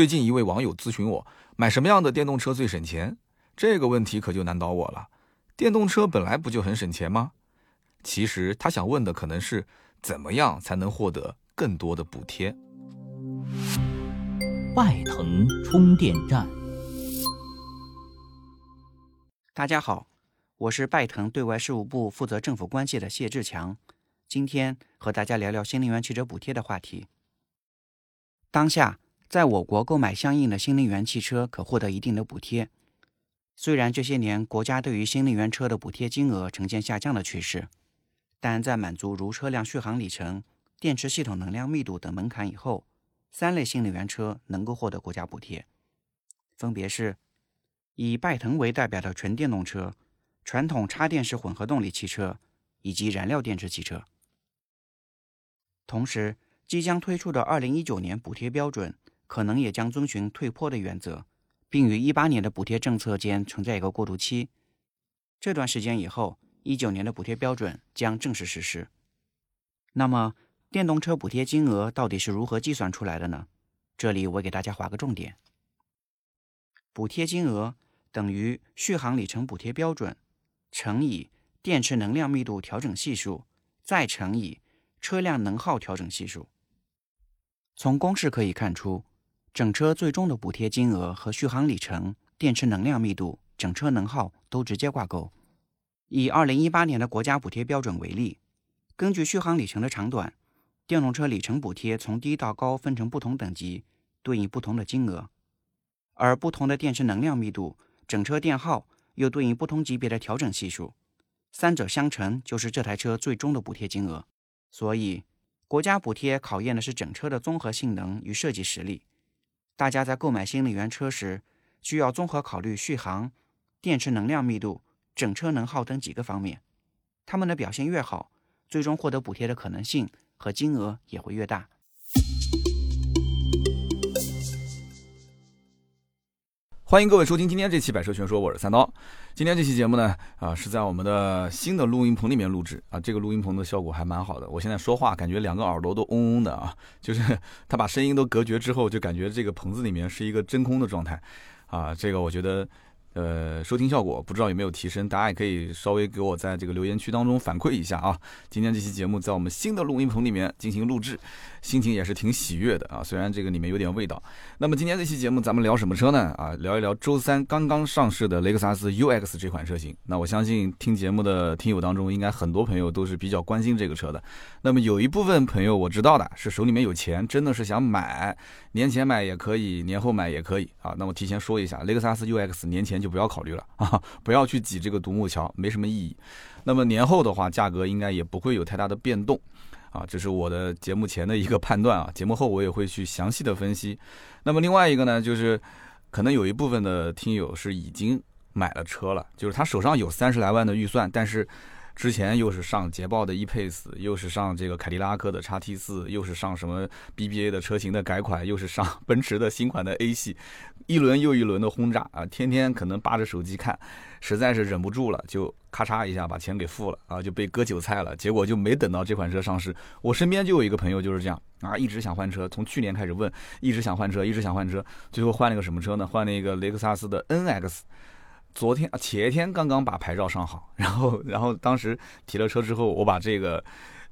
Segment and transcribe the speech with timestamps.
[0.00, 1.26] 最近一位网友咨询我，
[1.56, 3.18] 买什么样的电动车最省钱？
[3.54, 5.10] 这个问题可就难倒我了。
[5.58, 7.32] 电动车本来不就很省钱吗？
[8.02, 9.66] 其实他想问的可能是，
[10.00, 12.56] 怎么样才能获得更多的补贴？
[14.74, 16.48] 拜腾充电站。
[19.52, 20.06] 大家好，
[20.56, 23.76] 我是拜腾对外事务部负责政府关系的谢志强，
[24.26, 27.06] 今天和大家聊聊新能源汽车补贴的话题。
[28.50, 28.98] 当下。
[29.30, 32.68] 在我国购买相应的新能源汽车可获得一定的补贴。
[33.54, 37.68] 虽然这些年国家对于新能源车的补贴金额呈现下降的趋势，
[38.40, 40.42] 但在满足如车辆续航里程、
[40.80, 42.84] 电池系统能量密度等门槛以后，
[43.30, 45.64] 三类新能源车能够获得国家补贴，
[46.56, 47.16] 分别是
[47.94, 49.94] 以拜腾为代表的纯电动车、
[50.44, 52.40] 传统插电式混合动力汽车
[52.82, 54.02] 以及燃料电池汽车。
[55.86, 58.92] 同时，即将推出的二零一九年补贴标准。
[59.30, 61.24] 可能也将遵循退坡的原则，
[61.68, 64.48] 并与一八年的补贴政策间存在一个过渡期。
[65.38, 68.88] 这段时间以后，一九年的补贴标准将正式实施。
[69.92, 70.34] 那么，
[70.68, 73.46] 电动车补贴金额到底是如何计算出来的呢？
[73.96, 75.36] 这里我给大家划个重点：
[76.92, 77.76] 补贴金额
[78.10, 80.16] 等于续航里程补贴标准
[80.72, 81.30] 乘以
[81.62, 83.44] 电池能量密度调整系数，
[83.84, 84.60] 再乘以
[85.00, 86.48] 车辆能耗调整系数。
[87.76, 89.04] 从公式可以看出。
[89.52, 95.32] 整车最终的补贴金额和续航里程、电池能量密度、整车能耗都直接挂钩。
[96.08, 98.38] 以二零一八年的国家补贴标准为例，
[98.96, 100.32] 根据续航里程的长短，
[100.86, 103.84] 电动车里程补贴从低到高分成不同等级，
[104.22, 105.28] 对应不同的金额；
[106.14, 110.94] 而不同的电池能量密度、整车电耗又对应不同级别的调整系数，
[111.50, 114.26] 三者相乘就是这台车最终的补贴金额。
[114.70, 115.24] 所以，
[115.66, 119.02] 国家补贴考验的是整车的综合性能与设计实力。
[119.80, 121.40] 大家在购买新能源车时，
[121.80, 123.32] 需要综合考虑续航、
[123.80, 124.82] 电池能量密度、
[125.14, 126.60] 整车能耗等几个方面。
[127.24, 128.30] 它们的表现越好，
[128.68, 131.70] 最终获得补贴的可能性和金额也会越大。
[136.90, 138.92] 欢迎各位收听今天这期《百车全说》，我是三刀。
[139.32, 144.50] 今天这期节目呢，啊，是在我们的新的录音棚里面录制啊，这个录音棚的效果还蛮好的。
[144.50, 151.22] 我现在说话感觉两个耳朵都嗡嗡的啊， 就是它把声音都隔绝之后，就感觉这个棚子里面是一个真空的状态
[151.68, 152.66] 啊，这个我觉得。
[153.12, 158.16] 呃，收听效果不知道有没有提升，大家也可以稍微给我在这个留言区当中反馈一下啊。
[158.48, 161.18] 今天这期节目在我们新的录音棚里面进行录制，
[161.62, 163.02] 心情也是挺喜悦的啊。
[163.02, 164.22] 虽然这个里面有点味道。
[164.58, 166.34] 那么今天这期节目咱们聊什么车呢？
[166.38, 169.96] 啊，聊一聊周三刚刚上市的雷克萨斯 UX 这款车型。
[170.04, 174.22] 那我相信听节目的听友当中，应该很多朋友都是比较关心这个车的。
[174.62, 178.36] 那么有一部分朋友我知道的是手里面有钱，真的是想买，
[178.72, 180.94] 年前买也可以，年后买也可以啊。
[180.98, 186.16] 那我提前说一下，雷克萨斯 UX 年前就不要考虑了啊， 不要去挤这个独木桥，没什么意义。
[186.64, 189.40] 那么年后的话，价格应该也不会有太大的变动
[189.90, 192.10] 啊，这是我的节目前的一个判断啊。
[192.14, 193.98] 节目后我也会去详细的分析。
[194.42, 195.60] 那么另外一个呢，就是
[196.10, 201.46] 可能有一部分的听友是已经买了车了，就是他手上有三十来万的预算，但是。
[202.00, 210.34] 之前又是上捷豹的 E-Pace，又是上这个凯迪拉克的 x T 四，又是上什么 BBA 的车型的改款，又是上奔驰的新款的 A 系，
[210.86, 212.24] 一轮又一轮的轰炸啊！
[212.24, 213.78] 天天可能扒着手机看，
[214.22, 218.16] 实在是忍不住了，就咔嚓一下把钱给付了啊，就被割韭菜了。
[218.16, 219.76] 结果就没等到这款车上市。
[220.00, 223.30] 我身边就有一个朋友就是这样啊，一直想换车，从去年开始问，
[223.60, 224.82] 一直想换车，一直想换车，
[225.12, 226.06] 最后换了个什么车呢？
[226.06, 227.80] 换了一个雷克萨斯的 NX。
[228.54, 233.62] 昨天啊，前天刚刚把牌照上好，然后，然后当时提了车之后，我把这个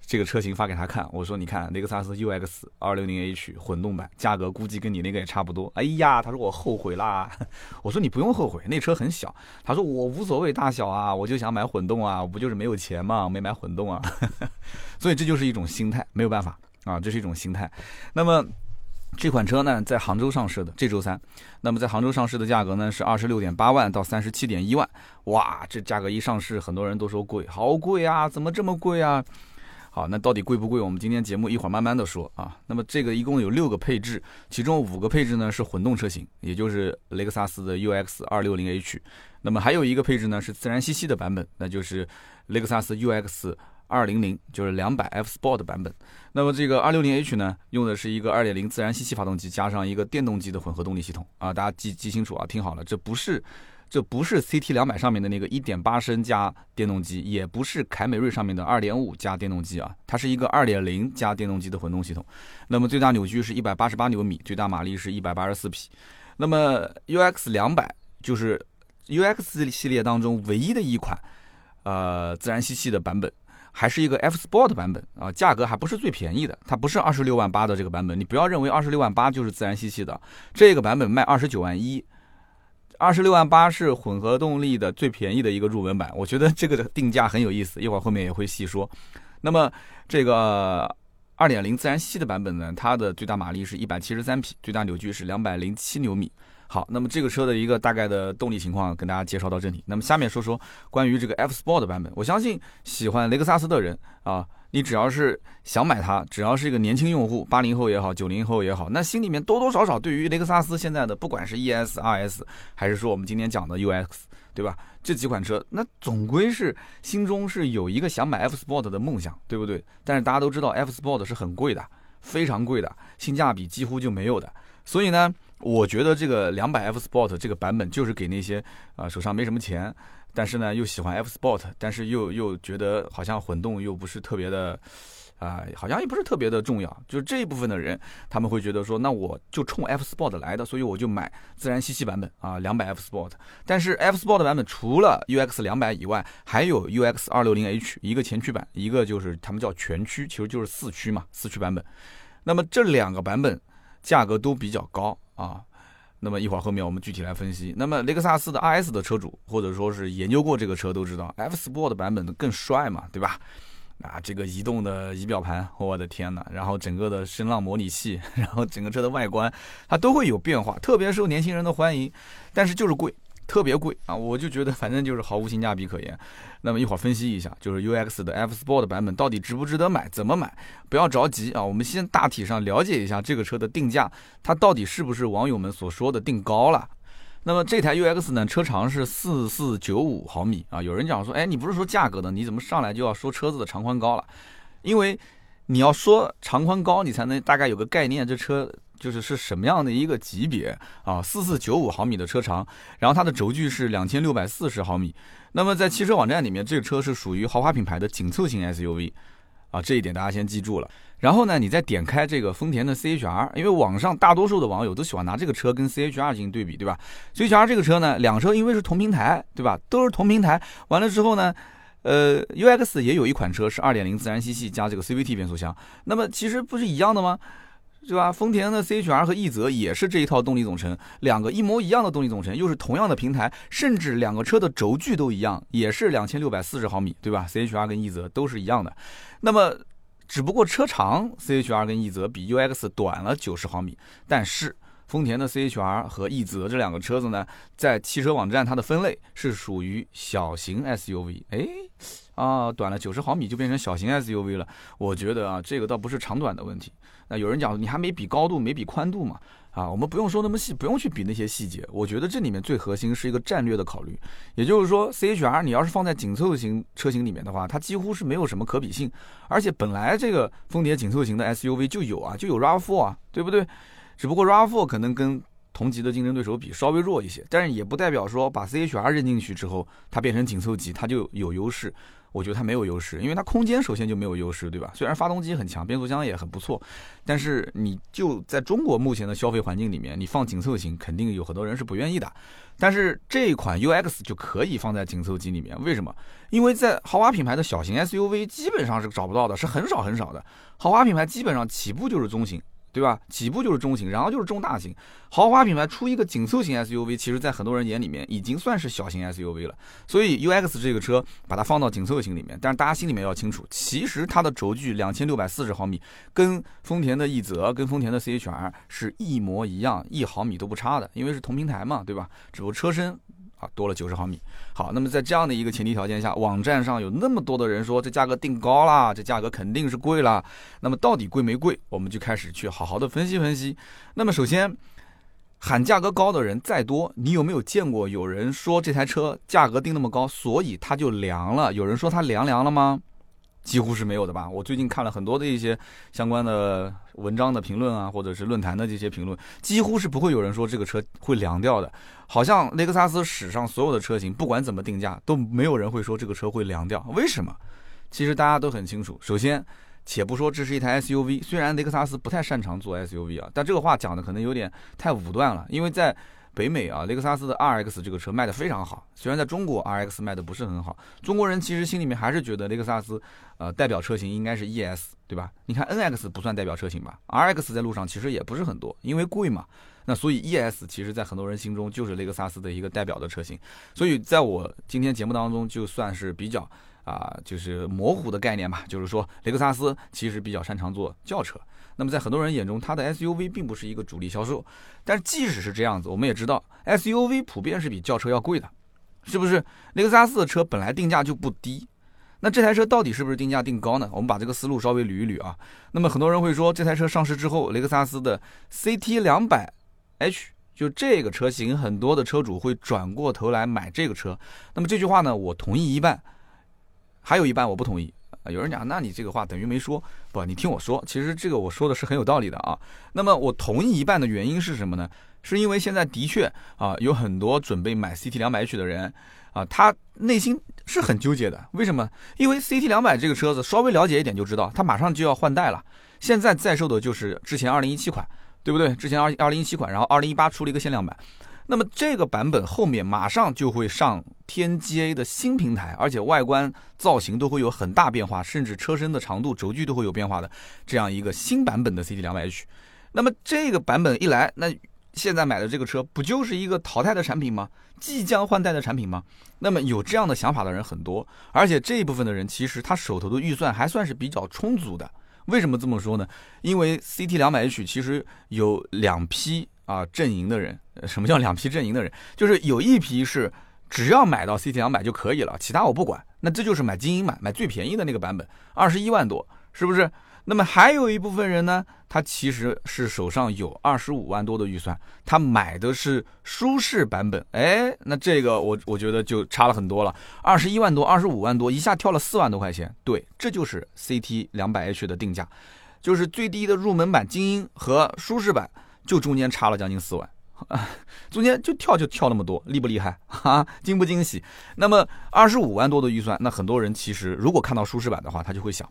[0.06, 7.30] 这个车型发给他看，我说：“你看雷克萨斯 UX 260h 混动版，价格估计跟你那个也差不多。”哎呀，他说我后悔啦。
[7.82, 9.34] 我说你不用后悔，那车很小。
[9.64, 14.00] 他说我无所谓大小啊，我就想买混动啊，我不就是没有钱嘛，没买混动啊。
[14.98, 17.70] 所以这就是一种心态，没有办法啊，这是一种心态。
[18.14, 18.44] 那么。
[19.16, 21.20] 这款车呢，在杭州上市的这周三，
[21.60, 24.88] 那么在杭州上市的价格呢是二十六点八万到三十七点一万，
[25.24, 29.24] 哇，这价格一上市，很多人都说贵，好贵啊，怎么这么贵啊？
[29.90, 30.80] 好，那到底贵不贵？
[30.80, 32.56] 我们今天节目一会儿慢慢的说啊。
[32.66, 39.02] 那么这个一共有六个配置，其中五个配置呢是混动车型，也就是雷克萨斯的 UX 二六零 H，
[39.42, 42.06] 那么还有一个配置呢是自然吸气的版本，那就是
[42.46, 43.52] 雷克萨斯 UX。
[43.88, 45.92] 二零零就是两百 F Sport 版本，
[46.32, 53.42] 那么这个二六零 H 呢，用的是一个二点零自然吸气发动机加上一个电动机的混合动力系统啊，大家记记清楚啊，听好了，这不是
[53.90, 62.24] 这不是 CT 两百上面的那个一点八升加电动机，也不是凯美瑞上面的二点五加电动机啊，它是一个二点零加电动机的混动系统。
[62.68, 65.88] 那么最大扭矩是一百八十八牛米，最大马力是一百八十四匹。
[66.36, 67.92] 那么 UX 两百
[68.22, 68.60] 就是
[69.06, 71.18] UX 系列当中唯一的一款，
[71.84, 73.32] 呃，自然吸气的版本。
[73.80, 80.20] 还是一个 F Sport 版本啊，价格还不是最便宜的，它不是二十六万八的这个版本，你不要认为二十六万八就是自然吸气的，
[80.52, 82.04] 这个版本卖二十九万一，
[82.98, 88.90] 二十六万八是混合动力的最便宜的一个入门版，我觉得这个定价很有意思，一会儿后面也会细说。
[89.42, 89.70] 那么
[90.08, 90.92] 这个
[91.36, 96.32] 二点零自然吸的版本呢，它的最大马力是一百七十三匹，最大扭矩是两百零七牛米。
[96.70, 99.82] 好，那么这个车的一个大概的动力情况跟大家介绍到这里。
[99.86, 100.60] 那么下面说说
[100.90, 102.12] 关于这个 F Sport 的版本。
[102.14, 112.42] 我相信喜欢雷克萨斯的人啊，你只要是想买它，只要是一个年轻用户，八零后也好，九零后也好，那心里面多多少少对于雷克萨斯现在的不管是 ES、RS，
[112.74, 114.06] 还是说我们今天讲的 UX，
[114.52, 114.76] 对吧？
[115.02, 119.82] 这几款车，那总归是心中是有一个想买 F Sport 的梦想，对不对？
[120.04, 121.82] 但是大家都知道 F Sport 是很贵的，
[122.20, 124.52] 非常贵的，性价比几乎就没有的。
[124.84, 125.34] 所以呢。
[125.60, 128.62] 我觉得这个两百 F Sport 这个版本就是给那些
[128.96, 129.94] 啊手上没什么钱，
[130.32, 134.78] 但是呢又喜欢 F Sport，但是又又觉得好像混动又不是特别的
[135.38, 137.02] 啊，好像也不是特别的重要。
[137.06, 143.32] 就是这一部分的人，他们会觉得说，那我就冲 F Sport 来的，所以我就买自然吸气版本啊，两百 F Sport。
[143.64, 151.84] 但是 F Sport 版本除了 UX 两百以外，还有 UX 二六零 H 一个前驱版，一个就是他们叫全驱，其实就是四驱嘛，四驱版本。
[152.44, 153.60] 那么这两个版本
[154.08, 155.16] 价格都比较高。
[155.34, 155.60] 啊，
[156.20, 157.74] 那么一会儿后面我们具体来分析。
[157.76, 163.38] 那么雷克萨斯的 RS 的车主，或者说是研究过这个车都知道，F Sport 版本的更帅嘛，对吧？
[164.02, 169.52] 啊，这个移动的仪表盘，我的天呐，然后整个的声浪模拟器， 然后整个车的外观，
[169.88, 172.10] 它都会有变化，特别受年轻人的欢迎，
[172.54, 173.14] 但是就是贵。
[173.48, 176.16] 特别贵啊，我就觉得反正就是毫无性价比可言。
[176.60, 180.52] 那么一会儿分析一下， 就是 UX 的 F Sport 版本到底值不值得买，怎么买？
[180.90, 184.12] 不要着急啊，我们先大体上了解一下这个车的定价，
[184.42, 186.86] 它到底是不是网友们所说的定高了？
[187.44, 190.82] 那么这台 UX 呢，车长是四四九五毫米啊。
[190.82, 194.24] 有人讲说，哎，你不是说价格的，你怎么上来就要说车子的长宽高了？
[194.82, 195.18] 因为
[195.66, 198.70] 你要说长宽高，你才能大概有个概念，这车。
[198.98, 201.22] 就是是什么样的一个级别啊？
[201.22, 202.66] 四四九五毫米的车长，
[202.98, 205.14] 然后它的轴距是两千六百四十毫米。
[205.52, 209.12] 那么在汽车网站里面，这个车是属于豪华品牌的紧凑型 SUV
[209.70, 210.90] 啊，这一点大家先记住了。
[211.20, 216.96] 然后呢，你再点开这个丰田的 CHR，因为网上大多数的网友都喜欢拿这个车跟 CHR 进行对比，对吧
[217.34, 219.76] ？CHR 这个车呢，两车因为是同平台，对吧？
[219.88, 220.62] 都是同平台。
[220.88, 221.52] 完了之后呢，
[222.02, 225.74] 呃，UX 也有一款车是二点零自然吸气加这个 CVT 变速箱，
[226.04, 227.36] 那么其实不是一样的吗？
[228.06, 228.32] 对吧？
[228.32, 238.96] 丰田的 CHR 和奕泽也是这一套动力总成，两个一模一样的动力总成，又是同样的平台，甚至两个车的轴距都一样，也是两千六百四十毫米，对吧？CHR 跟奕泽都是一样的。
[239.40, 239.76] 那么，
[240.26, 244.74] 只不过车长 CHR 跟奕泽比 UX 短了九十毫米，但是
[245.06, 247.46] 丰田的 CHR 和奕泽这两个车子呢，
[247.76, 251.42] 在汽车网站它的分类是属于小型 SUV。
[251.50, 251.66] 哎，
[252.34, 254.66] 啊，短了九十毫米就变成小型 SUV 了。
[254.98, 256.92] 我觉得啊，这个倒不是长短的问题。
[257.28, 259.38] 那有人讲你还没比高度，没比宽度嘛？
[259.70, 261.86] 啊，我们不用说那么细，不用去比那些细节。
[261.92, 264.18] 我觉得这里面最核心是一个战略的考虑，
[264.56, 269.08] 也就是说，CHR 你要是放在紧凑型车型里面的话，它几乎是没有什么可比性。
[269.46, 273.64] 而且本来这个丰田紧凑型的 SUV 就有啊，就有 RAV4 啊，对不对？
[274.16, 275.40] 只不过 RAV4 可能跟
[275.72, 281.94] 同级的竞争对手比稍微弱一些，但是也不代表说把 CHR 扔进去之后，它变成紧凑级，它就有优势。
[282.38, 284.92] 我觉得它没有优势，因为它空间首先就没有优势，对吧？
[284.94, 286.80] 虽然发动机很强，变速箱也很不错，
[287.24, 292.32] 但是你就在中国目前的消费环境里面，你放紧凑型肯定有很多人是不愿意的。
[292.78, 296.14] 但是这款 UX 就可以放在紧凑级里面，为什么？
[296.50, 300.44] 因为在豪华品牌的小型 SUV 基本上是找不到的，是很少很少的。
[300.76, 302.62] 豪华品牌基本上起步就是中型。
[302.98, 303.16] 对吧？
[303.28, 304.92] 起步就是中型，然后就是中大型。
[305.30, 309.74] 豪华品牌出一个紧凑型 SUV，其实在很多人眼里面已经算是小型 SUV 了。
[310.08, 316.02] 所以 UX 这个车把它放到紧凑型里面，但是大家心里面要清楚，其实它的轴距两千六百四十毫米，
[316.32, 322.28] 跟丰田的奕泽、跟丰田的 CHR 是一模一样，一毫米都不差的，因为是同平台嘛，对吧？
[322.52, 323.16] 只不过车身。
[323.58, 324.40] 啊，多了九十毫米。
[324.72, 330.44] 好，那么在这样的一个前提条件下，网站上有那么多的人说这价格定高了，这价格肯定是贵了。
[330.80, 331.78] 那么到底贵没贵？
[331.88, 333.76] 我们就开始去好好的分析分析。
[334.14, 334.76] 那么首先，
[335.58, 341.72] 喊价格高的人再多，你有没有见过有人说这台车价格定那么高，所以它就凉了？
[341.72, 343.00] 有人说它凉凉了吗？
[343.68, 344.48] 几乎是没有的吧？
[344.48, 345.78] 我最近看了很多的一些
[346.10, 351.92] 相关的文章的评论啊，或者是论坛的这些评论，几乎是不会有人说这个车会凉掉的。
[352.26, 357.04] 好像雷克萨斯史上所有的车型，不管怎么定价，都没有人会说这个车会凉掉。
[357.14, 357.54] 为什么？
[358.10, 359.18] 其实大家都很清楚。
[359.20, 359.62] 首先，
[360.06, 366.16] 且不说这是一台 SUV，虽然雷克萨斯不太擅长做 SUV 啊，但这个话讲的可能有点太武断了，因为在。
[366.58, 373.22] 北美啊，雷克萨斯的 RX 这个车卖的非常好，虽然在中国 RX 卖的不是很好，中国人其实心里面还是觉得雷克萨斯，
[373.58, 375.52] 呃，代表车型应该是 ES，对吧？
[375.66, 379.64] 你看 NX 不算代表车型吧？RX 在路上其实也不是很多，因为贵嘛。
[380.06, 383.56] 那所以 ES 其实在很多人心中就是雷克萨斯的一个代表的车型。
[383.94, 386.68] 所以在我今天节目当中，就算是比较
[387.04, 391.60] 啊，就是模糊的概念吧，就是说雷克萨斯其实比较擅长做轿车。
[392.00, 394.64] 那么在很多人眼中，它的 SUV 并不是一个主力销售，
[395.02, 398.70] 但是即使是这样子，我们也知道 SUV 普遍是比轿车要贵的，
[399.24, 399.62] 是不是？
[399.94, 401.88] 雷克萨斯的车本来定价就不低，
[402.38, 404.08] 那这台车到底是不是定价定高呢？
[404.12, 405.58] 我们把这个思路稍微捋一捋啊。
[405.90, 408.40] 那么很多人会说，这台车上市之后，雷克萨斯的
[408.70, 409.72] CT 两百
[410.18, 414.38] H 就这个车型，很多的车主会转过头来买这个车。
[414.72, 416.22] 那么这句话呢，我同意一半，
[417.20, 418.14] 还有一半我不同意。
[418.42, 420.02] 啊有人讲，那你这个话等于没说，
[420.32, 422.78] 不，你听我说，其实这个我说的是很有道理的啊。
[423.12, 425.08] 那么我同意一半的原因是什么呢？
[425.42, 429.12] 是因为现在的确啊，有很多准备买 CT 两百 H 的人
[429.52, 431.64] 啊，他内心是很纠结的。
[431.72, 432.08] 为什么？
[432.36, 435.82] 因为 CT 两百这个车子稍微了解一点就知道，它马上就要换代了。
[436.20, 438.26] 现在在售的就是之前二零一七款，
[438.62, 438.94] 对不对？
[438.96, 441.16] 之前二二零一七款，然后二零一八出了一个限量版。
[441.70, 450.50] 那么这个版本后面马上就会上天 GA 的新平台，而且外观造型都会有很大变化，甚至车身的长度、轴距都会有变化的
[450.86, 452.64] 这样一个新版本的 CT 两百 H。
[453.12, 454.74] 那么这个版本一来，那
[455.12, 457.68] 现在买的这个车不就是一个淘汰的产品吗？
[458.00, 459.22] 即将换代的产品吗？
[459.58, 465.10] 那么有这样的想法的人很多，而且这一部分的人其实他手头的预算还算是比较充足的。
[465.48, 466.26] 为什么这么说呢？
[466.62, 469.68] 因为 CT 两百 H 其实有两批。
[469.88, 472.12] 啊，阵营的人，什么叫两批阵营的人？
[472.36, 473.50] 就是有一批是
[473.88, 476.22] 只要买到 CT 两百就可以了，其他我不管。
[476.40, 480.10] 那这就是买精英版，买最便宜的那个版本，二十一万多，是不是？
[480.44, 487.42] 那么还有一部分人呢，他其实是手上有二十五万多的预算，他买的是舒适版本。
[487.52, 492.94] 哎，那这个我我觉得就差了很多了，二十一万多，二十五万多，一下跳了四万多块钱。
[493.04, 495.48] 对，这就是 CT 两百 H 的定价，
[496.02, 498.70] 就是最低的入门版精英和舒适版。
[499.08, 500.30] 就中间差了将近四万，
[501.30, 503.66] 中间就跳就跳那么多，厉不厉害 啊？
[503.82, 504.44] 惊不惊喜？
[504.76, 508.86] 那么二十五万多的预算，那很多人其实如果看到舒适版的话，他就会想，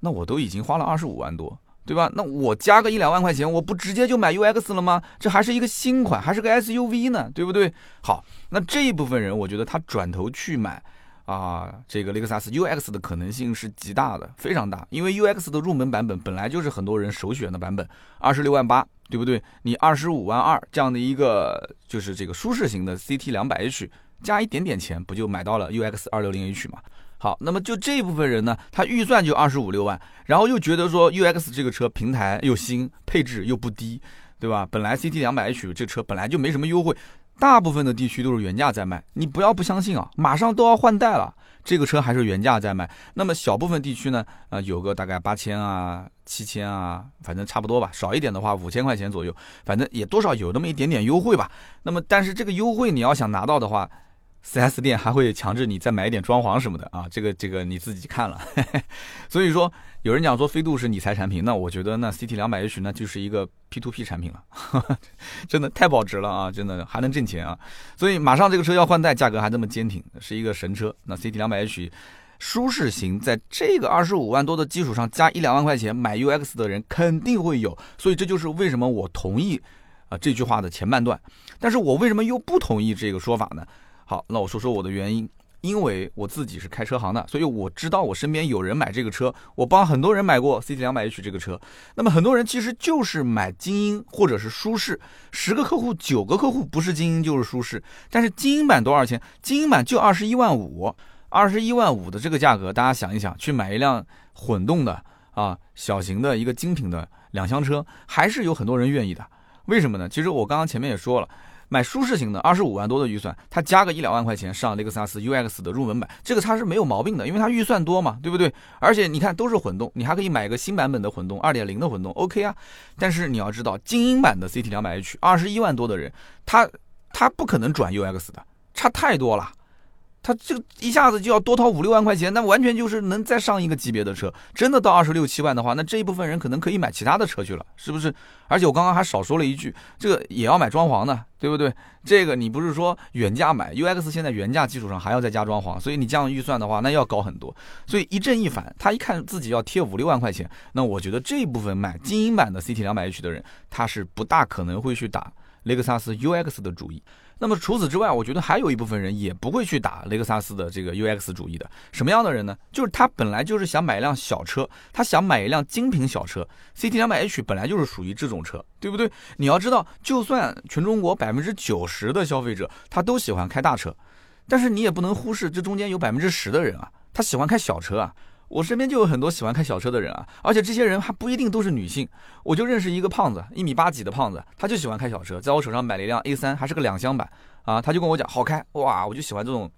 [0.00, 2.10] 那我都已经花了二十五万多，对吧？
[2.14, 5.02] 那我加个一两万块钱，我不直接就买 UX 了吗？
[5.18, 7.72] 这还是一个新款，还是个 SUV 呢，对不对？
[8.02, 10.82] 好，那这一部分人，我觉得他转头去买。
[11.26, 17.86] 啊，这个雷克萨斯 UX 的可能性是极大的，非常大，因为 UX 的入门版本本来就是很多人首选的版本，
[18.18, 19.42] 二十六万八，对不对？
[19.62, 23.90] 你二十五万二这样的一个就是这个舒适型的 CT 两百 H，
[24.22, 26.78] 加一点点钱不就买到了 UX 二六零 H 嘛？
[27.18, 34.00] 好，那么就这部分人呢，他预算就二十五六万，然后又觉得说 UX 这个车平台又新，配置又不低，
[34.38, 34.64] 对吧？
[34.70, 36.96] 本来 CT 两百 H 这车本来就没什么优惠。
[37.38, 42.88] 大部分的地区都是原价在卖，你不要不相信啊，马上都要换代了，这个车还是原价在卖。
[43.14, 47.90] 那么小部分地区呢，呃，有个大概八千啊、七千啊，反正差不多吧。
[47.92, 51.50] 少一点的话，五千块钱左右，反正也多少有那么一点点优惠吧。
[51.82, 53.88] 那么，但是这个优惠你要想拿到的话
[54.44, 58.40] ，4S 店还会强制你再买一点装潢什么的啊，这个这个你自己看了。
[59.28, 59.70] 所以说，
[60.06, 64.40] 有人讲说飞度是理财产品，那我觉得那 CT 两百 H 那就是一个 P2P 产品了，
[65.48, 67.58] 真的太保值了啊，真的还能挣钱啊。
[67.96, 70.94] 所以马上这个车要换代，价格还这么坚挺，是一个神车。
[71.02, 71.90] 那 CT 两百 H
[72.38, 79.60] 舒适型，在这个二十五万多的基础上加一两万块钱买 UX 的人肯定会有，所以这就是为什么我同意
[80.08, 81.20] 啊这句话的前半段，
[81.58, 83.66] 但是我为什么又不同意这个说法呢？
[84.04, 85.28] 好，那我说说我的原因，
[85.66, 91.60] 因为我自己是开车行的，所以我知道我身边有人买这个车，我帮很多人买过 CT 两百 H 这个车。
[91.96, 95.00] 那么很多人其实就是买精英或者是舒适，
[95.32, 97.82] 十个客户九个客户不是精英就是舒适。
[98.10, 99.20] 但是精英版多少钱？
[99.42, 100.94] 精英版就二十一万五，
[101.28, 104.04] 二十一万五的这个价格，大家想一想，去买一辆
[104.34, 109.26] 混动的啊小型的一个精品的两厢车，还是有很多人愿意的。
[109.66, 110.08] 为什么呢？
[110.08, 111.28] 其实我刚刚前面也说了。
[111.68, 118.52] 买舒适型的二十五万多的预算，他加个一两万块钱上雷克萨斯 UX 的入门版，这个它是没有毛病的，因为它预算多嘛，对不对？
[118.78, 122.54] 而且你看都是混动，你还可以买个新版本的混动，二点零的混动，OK 啊。
[122.98, 126.12] 但是你要知道，精英版的 CT 两百 H 二十一万多的人，
[126.44, 126.68] 他
[127.10, 129.50] 他不可能转 UX 的，差太多了。
[130.26, 134.34] 它这个一下子就要多掏五六万块钱，那完全就是能再上一个级别的车。
[134.52, 138.12] 真的到二十六七万的话，那这一部分人可能可以买其他的车去了，是不是？
[138.48, 141.72] 而且我刚刚还少说了一句，这个也要买装潢的，对不对？
[142.02, 147.54] 这个你不是说原价买 UX，现在原价基础上还要再加装潢，所以你这样预算的话，那要高很多。
[147.86, 157.00] 所以一正一反，他一看自己要贴五六万块钱，那我觉得这一部分买精英版的 CT 两百 H 的人，他是不大可能会去打雷克萨斯 UX 的主意。
[157.38, 161.70] 那么除此之外，我觉得还有一部分人也不会去打雷克萨斯的这个 UX 主义的。
[161.92, 162.56] 什么样的人呢？
[162.72, 166.48] 就是他本来就是想买一辆小车，他想买一辆精品小车。
[166.74, 169.10] CT 两百 H 本来就是属于这种车，对不对？
[169.36, 173.94] 你要知道，就算全中国百分之九十的消费者他都喜欢开大车，
[174.48, 178.14] 但是你也不能忽视这中间有百分之十的人啊，他喜欢开小车啊。
[178.48, 182.08] 我身边就有很多喜欢开小车的人啊，而且这些人还不一定都是女性。
[182.44, 187.28] 我就认识一个胖子，一米八几的胖子，他就喜欢开小车，在我手上买了一辆 A 三，还是个两厢版
[187.64, 187.82] 啊。
[187.82, 189.70] 他就跟我讲好开哇，我就喜欢这种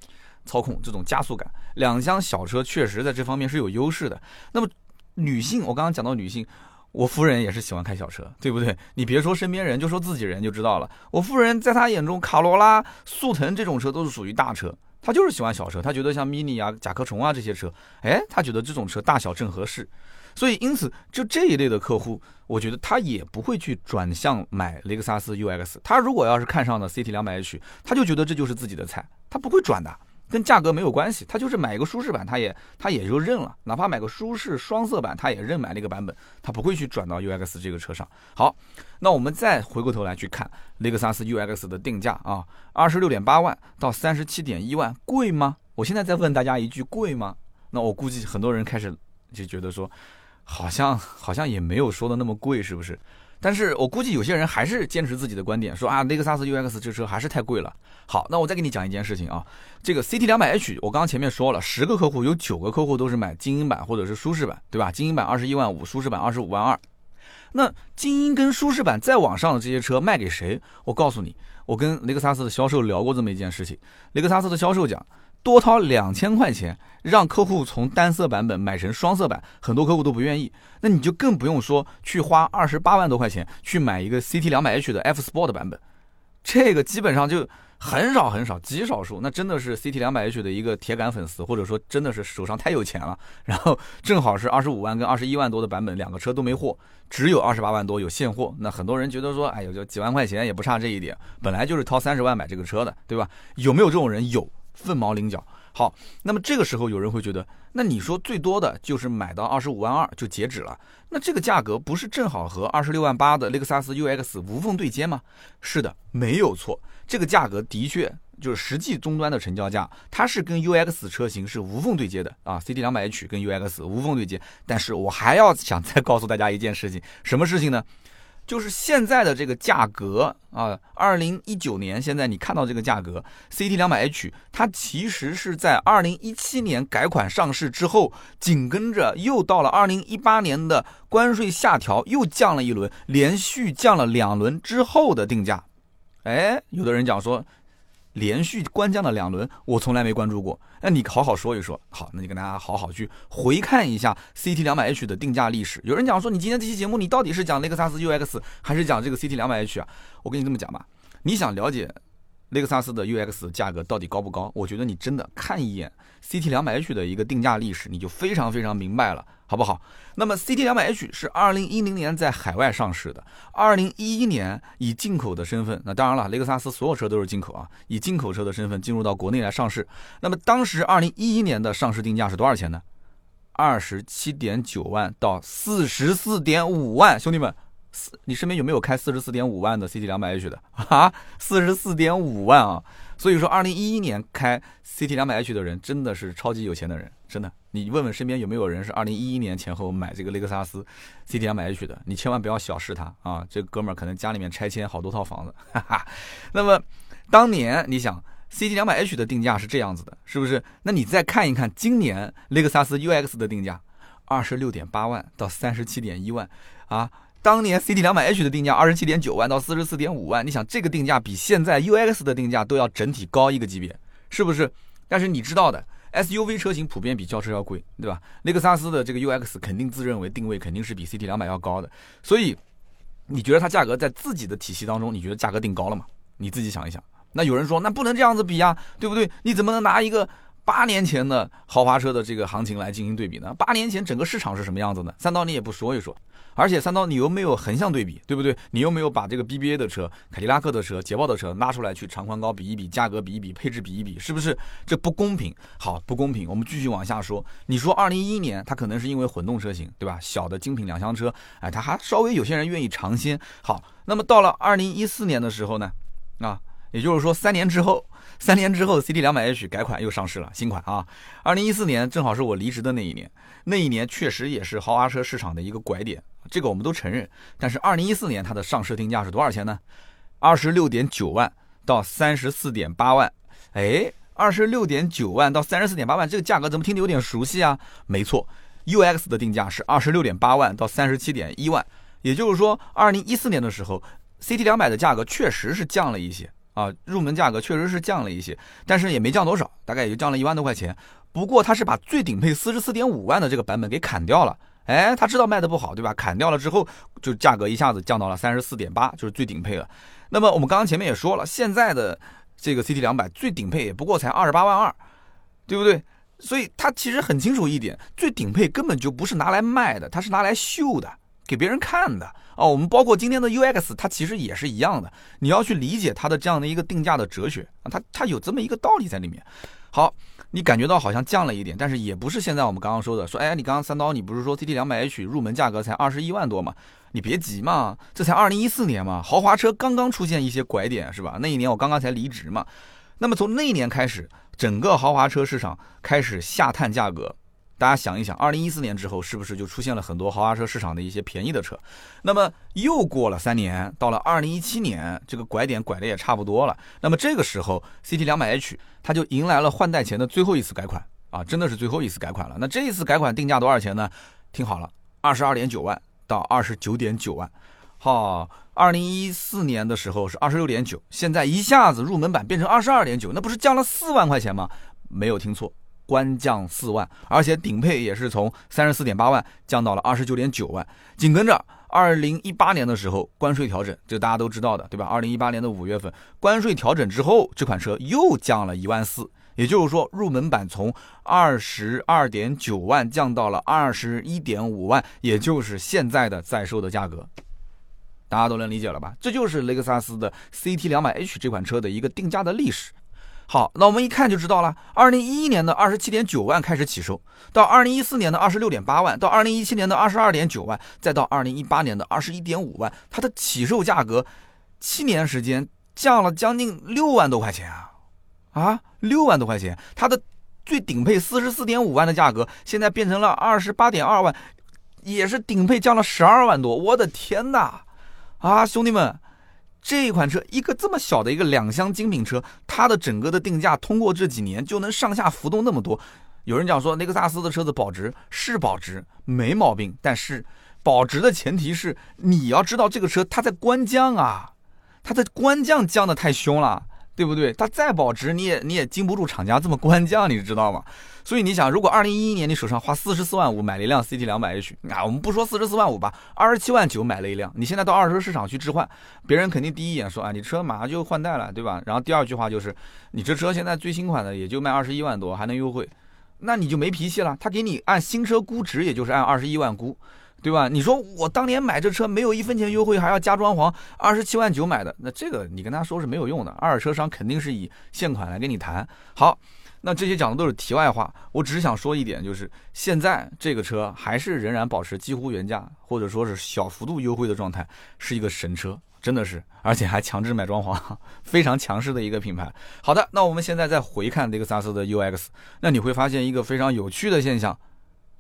[0.44, 1.50] 操控、这种加速感。
[1.76, 4.20] 两厢小车确实在这方面是有优势的。
[4.52, 4.68] 那么
[5.14, 6.46] 女性，我刚刚讲到女性，
[6.92, 8.76] 我夫人也是喜欢开小车，对不对？
[8.94, 10.90] 你别说身边人，就说自己人就知道了。
[11.10, 14.74] 我夫人在她眼中，卡罗拉、速腾这种车都是属于大车。
[15.00, 19.88] 他就是喜欢小车，他觉得像 mini 啊、甲壳虫啊这些车，哎，他觉得这种车大小正合适，
[20.34, 25.76] 所以因此就这一类的客户，我觉得他也不会去转向买雷克萨斯 UX。
[25.82, 29.90] 他如果要是看上了 CT 两百 H，他就觉得这就是自己的菜，他不会转的。
[30.28, 38.06] 跟价格没有关系，他就是买一个舒适版，他也他也就认了，哪怕买个舒适双色版，他也认买那个版本，他不会去转到 UX 这个车上。
[38.34, 38.54] 好，
[39.00, 45.56] 那我们再回过头来去看雷克萨斯 UX 的定价啊，二十六点八万到三十七点一万，贵吗？
[45.74, 47.34] 我现在再问大家一句，贵吗？
[47.70, 48.94] 那我估计很多人开始
[49.32, 49.90] 就觉得说，
[50.44, 52.98] 好像好像也没有说的那么贵，是不是？
[53.40, 57.72] 但是我估计有些人还是坚持自己的观点，说啊，雷克萨斯 UX 这车还是太贵了。
[58.06, 59.44] 好，那我再给你讲一件事情啊，
[59.82, 64.90] 这个 CT 两百 H，我刚刚前面说了，十个客户有九个客户都是买精英版或者是舒适版，对吧？
[64.90, 66.78] 精英版二十一万五，舒适版二十五万二。
[67.52, 70.60] 那精英跟舒适版再往上的这些车卖给谁？
[70.84, 73.78] 我告诉你，我跟雷克萨斯的销售聊过这么一件事情，
[74.12, 75.04] 雷克萨斯的销售讲。
[75.40, 76.76] 多掏两千块钱，
[77.08, 80.52] 让客户从单色版本买成双色版，很多客户都不愿意。
[80.82, 85.80] 那你就更不用说去花二十八万多块钱去买一个 CT 两百 H 的 F Sport 版本，
[86.44, 87.48] 这个基本上就
[87.78, 89.20] 很少很少，极少数。
[89.22, 96.76] 那真的是 CT 两百 H 的一个铁杆粉丝，或者说真的是手上太有钱了，然后正好是二十五万跟二十一万多的版本，两个车都没货，
[97.08, 98.54] 只有二十八万多有现货。
[98.58, 103.28] 那很多人觉得说，哎呦，就几万块钱也不差这一点，本来就是掏三十万买这个车的，对吧？
[103.56, 104.28] 有没有这种人？
[104.30, 104.48] 有。
[104.74, 105.44] 凤毛麟角。
[105.78, 110.76] 好，那么这个时候有人会觉得，那你说最多的就是买到二十五万二就截止了，
[111.08, 115.22] 那这个价格不是正好和二十六万八的雷克萨斯 UX 无缝对接吗？
[115.60, 124.40] 是的，没有错，这个价格的确就是实际终端的成交价，它是跟 UX 车型是无缝对接的啊，CT 两百 H 跟 UX 无缝对接。
[124.66, 127.84] 但是我还要想再告诉大家一件事情，什么事情呢？
[128.48, 145.62] 就是现在的这个价格啊，二零一九年现在你看到这个价格，CT 两百 H，它其实是在二零一七年改款上市之后，紧跟着又到了二零一八年的关税下调，又降了一轮，连续降了两轮之后的定价。
[146.22, 147.44] 哎，有的人讲说。
[148.18, 150.60] 连续关降了两轮，我从来没关注过。
[150.82, 151.80] 那你好好说一说。
[151.88, 155.80] 好，那你跟大家好好去回看一下 CT 两百 H 的定价历史。
[155.84, 159.88] 有人讲说，你今天这期节目，你到底是讲雷克萨斯 UX 还是讲这个 CT 两百 H 啊？
[160.22, 160.86] 我跟你这么讲吧，
[161.22, 161.88] 你想了解
[162.50, 164.50] 雷克萨斯的 UX 价格到底高不高？
[164.54, 169.24] 我觉得你真的看一眼 CT 两百 H 的一个定价历史，你就非常非常明白了。
[169.50, 169.80] 好不好？
[170.16, 179.88] 那么 CT 两百 H 是二零一零年在海外上市的，二零一一年以进口的身份，那当然了，雷克萨斯所有车都是进口啊，以进口车的身份进入到国内来上市。
[180.20, 182.82] 那么当时二零一一年的上市定价是多少钱呢？
[183.52, 187.54] 二十七点九万到四十四点五万，兄弟们，
[188.24, 191.12] 你身边有没有开四十四点五万的 CT 两百 H 的 啊？
[191.38, 192.82] 四十四点五万啊！
[193.16, 197.50] 所以说，二零一一年开 CT 两百 H 的人真的是超级有钱的人，真的。
[197.72, 200.84] 你问问身边有没有人是二零一一年前后买这个雷克萨斯
[201.28, 202.00] CT 两百 H 的？
[202.06, 203.46] 你千万不要小视他啊！
[203.50, 205.54] 这哥们儿可能家里面拆迁好多套房子。
[205.72, 206.06] 哈哈。
[206.52, 206.80] 那么
[207.30, 210.62] 当年你想 CT 两百 H 的定价是这样子的，是不是？
[210.82, 213.80] 那你再看一看今年雷克萨斯 UX 的定价，
[214.24, 216.48] 二十六点八万到三十七点一万
[216.86, 217.10] 啊。
[217.40, 223.96] 当年 CT 两百 H 的定价二十七点九万到四十四点五万，你想这个定价比现在 UX 的定价都要整体高一个级别，
[224.30, 224.70] 是不是？
[225.06, 228.20] 但是你知道的，SUV 车型普遍比轿车要贵，对吧？
[228.42, 231.90] 雷克萨斯的这个 UX 肯定自认为定位肯定是比 CT 两百要高的，
[232.22, 232.56] 所以
[233.26, 236.04] 你觉得它价格在自己的体系当中，你觉得价格定高了吗？
[236.36, 239.30] 你自己想一想，那有人说，那不能这样子比呀，对不对？
[239.42, 240.28] 你怎么能拿一个
[240.64, 243.54] 八年前的豪华车的这个行情来进行对比呢？
[243.54, 245.14] 八年前整个市场是什么样子呢？
[245.18, 246.16] 三刀你也不说一说。
[246.58, 248.56] 而且三刀，你又没有横向对比，对不对？
[248.72, 254.58] 你又没有把这个 BBA 的车、凯迪拉克的车、捷豹的车拉出来去长宽高比一比，价格比一比，配置比一比，是不是？
[254.84, 255.54] 这不公平。
[255.78, 256.48] 好，不公平。
[256.48, 257.44] 我们继续往下说。
[257.66, 260.18] 你说二零一一年它可能是因为混动车型，对吧？
[260.20, 263.38] 小的精品两厢车，哎，它还稍微有些人愿意尝鲜。
[263.62, 265.92] 好，那么到了二零一四年的时候呢？
[266.40, 266.58] 啊，
[266.90, 268.04] 也就是说三年之后，
[268.38, 271.06] 三年之后，CT 两百 H 改款又上市了，新款啊。
[271.42, 273.30] 二零一四年正好是我离职的那一年，
[273.64, 276.22] 那一年确实也是豪华车市场的一个拐点。
[276.50, 279.78] 这个我们都承认，但是二零一四年它的上市定价是多少钱呢？
[280.38, 281.52] 二十六点九万
[281.84, 283.30] 到三十四点八万。
[283.72, 287.78] 哎，二十六点九万到三十四点八万，这个价格怎么听着有点熟悉啊？
[288.06, 288.48] 没错
[288.86, 291.84] ，UX 的定价是二十六点八万到三十七点一万。
[292.22, 294.02] 也就是说，二零一四年的时候
[294.40, 300.96] ，CT 两百的价格确实是降了一些啊，入门价格确实是降了一些，但是也没降多少，大概也就降了一万多块钱。
[301.32, 304.56] 不过它是把最顶配四十四点五万的这个版本给砍掉了。
[304.84, 306.14] 哎，他知道卖的不好，对吧？
[306.14, 306.86] 砍掉了之后，
[307.20, 309.86] 就价格一下子降到了三十四点八，就是最顶配了。
[310.30, 312.18] 那么我们刚刚前面也说了，现在的
[312.56, 314.94] 这个 CT 两百最顶配也不过才二十八万二，
[315.66, 316.02] 对不对？
[316.38, 321.12] 所以他其实很清楚一点，最顶配根本就不是拿来卖的，它是拿来秀的，
[321.48, 322.68] 给别人看的哦。
[322.70, 329.44] 我们包括今天的 UX，它其实也是一样的，你要去理解它的这样的一个定价的哲学啊，它它有这么一个道理在里面。
[329.90, 330.14] 好。
[330.50, 336.74] 你感觉到好像降了一点，但是也不是现在我们刚刚说的，说哎，你刚刚三刀，你不是说 CT 两百 H 入门价格才二十一万多吗？
[337.12, 341.36] 你别急嘛，这才二零一四年嘛，豪华车刚刚出现一些拐点是吧？
[341.42, 342.64] 那一年我刚刚才离职嘛，
[343.18, 347.36] 那么从那一年开始，整个豪华车市场开始下探价格。
[347.78, 351.78] 大家想一想，二零一四年之后是不是就出现了很多豪华车市场的一些便宜的车？
[352.22, 356.76] 那么又过了三年，到了二零一七年，这个拐点拐的也差不多了。
[357.00, 362.56] 那么这个时候，CT 两百 H 它就迎来了换代前的最后一次改款啊，真的是最后一次改款了。
[362.58, 364.10] 那这一次改款定价多少钱呢？
[364.50, 367.48] 听好了，二十二点九万到二十九点九万。
[367.98, 374.68] 好，二零一四年的时候是二十六点九，现在一下子入门版变成二十二点九，那不是降了四万块钱吗？
[375.08, 375.72] 没有听错。
[376.08, 380.84] 官降四万，而且顶配也是从三十四点八万降到了二十九点九万。
[381.18, 385.04] 紧跟着，二零一八年的时候关税调整，这大家都知道的，对吧？
[385.04, 390.94] 二零一八年的五月份关税调整之后，这款车又降了一万四，也就是说入门版从
[391.24, 397.28] 二十二点九万降到了二十一点五万，也就是现在的在售的价格，
[398.30, 399.14] 大家都能理解了吧？
[399.20, 402.92] 这就是雷克萨斯的 CT 两百 H 这款车的一个定价的历史。
[403.50, 404.76] 好，那我们一看就知道了。
[404.92, 407.18] 二零一一年的二十七点九万开始起售，
[407.50, 414.26] 到二零一四年的二十六点八万，到二零一七年的二十二点九万，再到二零一八年的二十一点五万，它的起售价格
[414.80, 417.90] 七年时间降了将近六万多块钱啊！
[418.52, 420.20] 啊，六万多块钱，它的
[420.66, 424.34] 最顶配四十四点五万的价格现在变成了二十八点二万，
[425.00, 426.76] 也是顶配降了十二万多。
[426.76, 427.80] 我的天哪！
[428.40, 429.18] 啊，兄弟们！
[429.88, 435.98] 这一款车，一个这么小的一个两厢精品车，它的整个的定价通过这几年就能上下浮动那么多。
[436.44, 440.44] 有人讲说雷克萨斯的车子保值是保值，没毛病，但是
[440.82, 444.50] 保值的前提是你要知道这个车它在官降啊，
[445.02, 446.84] 它在官降降的太凶了。
[447.18, 447.52] 对不对？
[447.54, 450.80] 它再保值，你也你也经不住厂家这么官降，你知道吗？
[451.24, 458.88] 所以你想，如果二零一一年你手上花四十四万五买了一辆 CT 两百 H，啊，我们不说四十四万五吧，二十七万九买了一辆，你现在到二手车市场去置换，
[459.26, 461.82] 别人肯定第一眼说啊，你车马上就换代了，对吧？
[461.86, 462.72] 然后第二句话就是，
[463.10, 465.88] 你这车现在最新款的也就卖二十一万多，还能优惠，
[466.38, 467.36] 那你就没脾气了。
[467.40, 469.98] 他给你按新车估值，也就是按二十一万估。
[470.40, 470.68] 对吧？
[470.68, 476.52] 你说我当年买这车没有一分钱优惠，还要加装潢，二十七万九买的，那这个你跟他说是没有用的。
[476.52, 478.86] 二手车商肯定是以现款来跟你谈。
[479.14, 479.36] 好，
[479.80, 487.66] 那这些讲的都是题外话，我只是想说一点，就是现在这个车还是仍然保持几乎原价，或者说是小幅度优惠的状态，
[487.98, 490.80] 是一个神车，真的是，而且还强制买 装潢，
[491.24, 492.52] 非常强势的一个品牌。
[492.80, 495.26] 好的，那我们现在再回看雷克萨斯的 UX，
[495.60, 497.58] 那你会发现一个非常有趣的现象。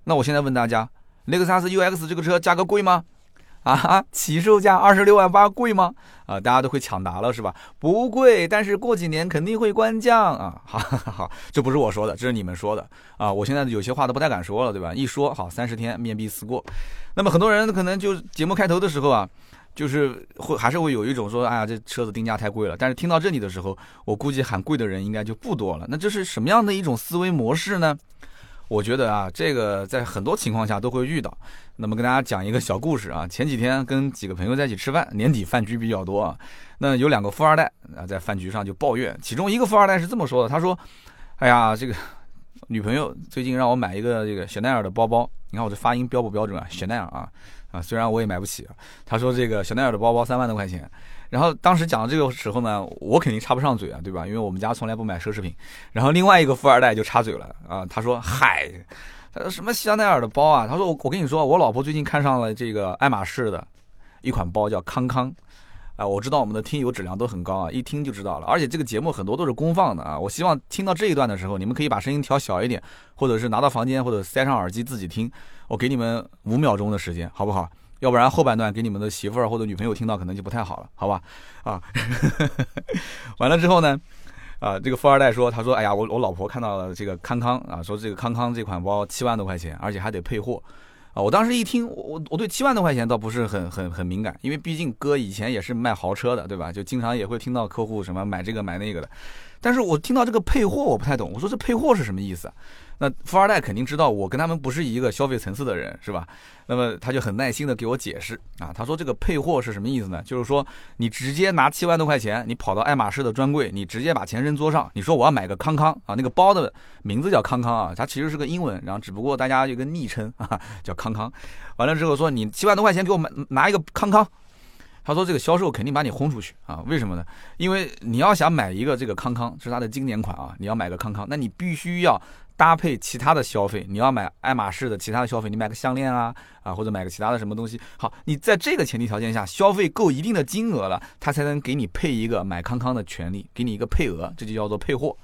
[0.04, 0.88] 那我现在问大家。
[1.28, 3.04] 雷克萨斯 UX 这个车价格贵吗？
[3.64, 5.92] 啊，起售价二十六万八，贵吗？
[6.24, 7.54] 啊，大家都会抢答了是吧？
[7.78, 10.58] 不贵，但是过几年肯定会官降啊！
[10.64, 12.88] 好，好，这不是我说的，这是你们说的
[13.18, 13.30] 啊！
[13.30, 14.94] 我现在有些话都不太敢说了，对吧？
[14.94, 16.64] 一说好，三十天面壁思过。
[17.14, 19.28] 那么很多人可能就节目开头的时候啊，
[19.74, 22.74] 就是会还是会有一种说，哎呀，这车子定价太贵了。
[22.74, 25.84] 但是听到这里的时候，我估计喊贵的人应该就不多了。
[25.90, 27.98] 那这是什么样的一种思维模式呢？
[28.68, 31.36] 我觉得啊，这个在很多情况下都会遇到。
[31.76, 36.38] 那么跟大家讲一个小故事啊，前几天跟几个朋友在一起吃饭，年底饭局比较多啊。
[36.78, 40.78] 那有两个富二代啊，在饭局上就抱怨，其中一个富二代是这么说的，他说
[41.36, 41.94] ：“哎呀，这个
[42.66, 46.66] 女朋友最近让我买一个这个香奈儿的包包，你看我这发音标不标准啊？
[46.68, 47.28] 香奈儿啊
[47.70, 48.74] 啊，虽然我也买不起啊。
[49.06, 50.88] 他说这个香奈儿的包包三万多块钱。”
[51.30, 54.26] 然后当时讲到这个时候呢，我肯定插不上嘴啊，对吧？
[54.26, 55.54] 因为我们家从来不买奢侈品。
[55.92, 58.70] 然后另外一个富二代就插嘴了啊，他说：“嗨，
[59.32, 60.66] 他说什么香奈儿的包啊？
[60.66, 63.66] 他说我我跟你说，我老婆最近看上了这个爱马仕的
[64.22, 65.30] 一款包，叫康康。
[65.96, 68.46] 啊，我知道我们的听友质量都很高啊，一听就知道了。
[68.46, 72.80] 而且这个节目很多都是公放的啊，我希望听到这一段的时候，你们可以把声音调小一点，
[73.16, 75.30] 或者是拿到房间或者塞上耳机自己听。
[75.66, 77.68] 我给你们五秒钟的时间，好不好？”
[78.00, 81.20] 要不然后半段给你们的媳妇儿或者女朋友听到可能就不太好了，好吧？
[81.64, 81.82] 啊，
[83.38, 83.98] 完了之后呢，
[84.60, 90.62] 啊，这个富二代说，他说，哎呀，我我老婆看到了这个康康啊，说这个康康这款包七万多块钱，而且还得配货，
[91.14, 96.72] 啊，我当时一听，我我对七万多块钱倒不是很很很敏感，因为毕竟哥以前也是卖豪车的，对吧？
[96.72, 99.10] 就经常也会听到客户什么买这个买那个的，
[99.60, 102.50] 但是我听到这个配货我不太懂，我说这配货是什么意思？
[103.00, 106.26] 那富二代肯定知道我跟他们不是一个消费层次的人，是吧？
[106.66, 110.20] 那么他就很耐心的给我解释啊，他说这个配货是什么意思呢？
[110.24, 110.66] 就是说
[110.96, 116.72] 你直接拿七万多块钱，你跑到爱马仕的专柜，你直接把钱扔桌上，你说我要买个康康啊，那个包的
[117.04, 121.32] 名字叫康康啊，它其实是个英文，然后只不过大家有个昵称啊，叫康康。
[121.76, 124.26] 完了之后说你七万多块钱给我买拿一个康康，
[125.08, 127.24] 他说这个销售肯定把你轰出去啊，为什么呢？
[127.56, 132.20] 因为你要想买一个这个康康是它的经典款啊，你要买个康康，那你必须要。
[132.58, 137.80] 搭配其他的消费，你要买爱马仕的其他的消费，你买个项链啊啊，或者买个其他的什么东西。
[137.96, 145.16] 好，你在这个前提条件下，消费够一定的金额了，他才能给你配一个买康康的权利，给你一个配额，这就叫做配货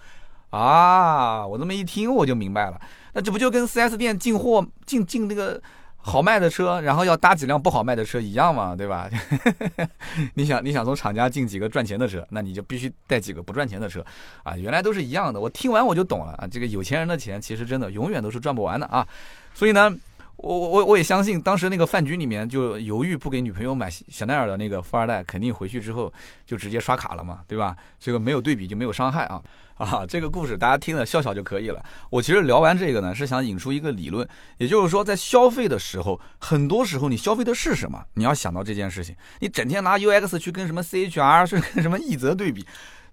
[0.50, 1.44] 啊。
[1.44, 2.80] 我这么一听我就明白了，
[3.14, 5.60] 那这不就跟 4S 店进货进进那个。
[6.06, 9.08] 好卖的车，然后要搭几辆不好卖的车一样嘛，对吧？
[10.34, 14.04] 你想，你想从厂家进几个赚钱的车，那你就必须带几个不赚钱的车，
[14.42, 15.40] 啊，原来都是一样的。
[15.40, 19.06] 我听完我就懂了啊，这个有钱人的钱其实真的永远都是赚不完的啊。
[19.54, 19.90] 所以呢，
[20.36, 26.12] 我我我也相信，当时那个饭局里面就犹豫不给女朋友买香奈儿的那个富二代，肯定回去之后
[26.44, 27.76] 就直接刷卡了嘛，对吧？
[27.98, 29.40] 这个没有对比就没有伤害啊。
[29.76, 31.84] 啊，这个故事大家听了笑笑就可以了。
[32.08, 38.04] 我其实聊完这个呢，是想引出一个理论，也就是说，在消费的时候，很多时候你消费的是什么？
[38.14, 39.16] 你要想到这件事情。
[39.40, 42.64] 你整天拿 UX 去跟什么 CHR 去跟什么奕泽对比，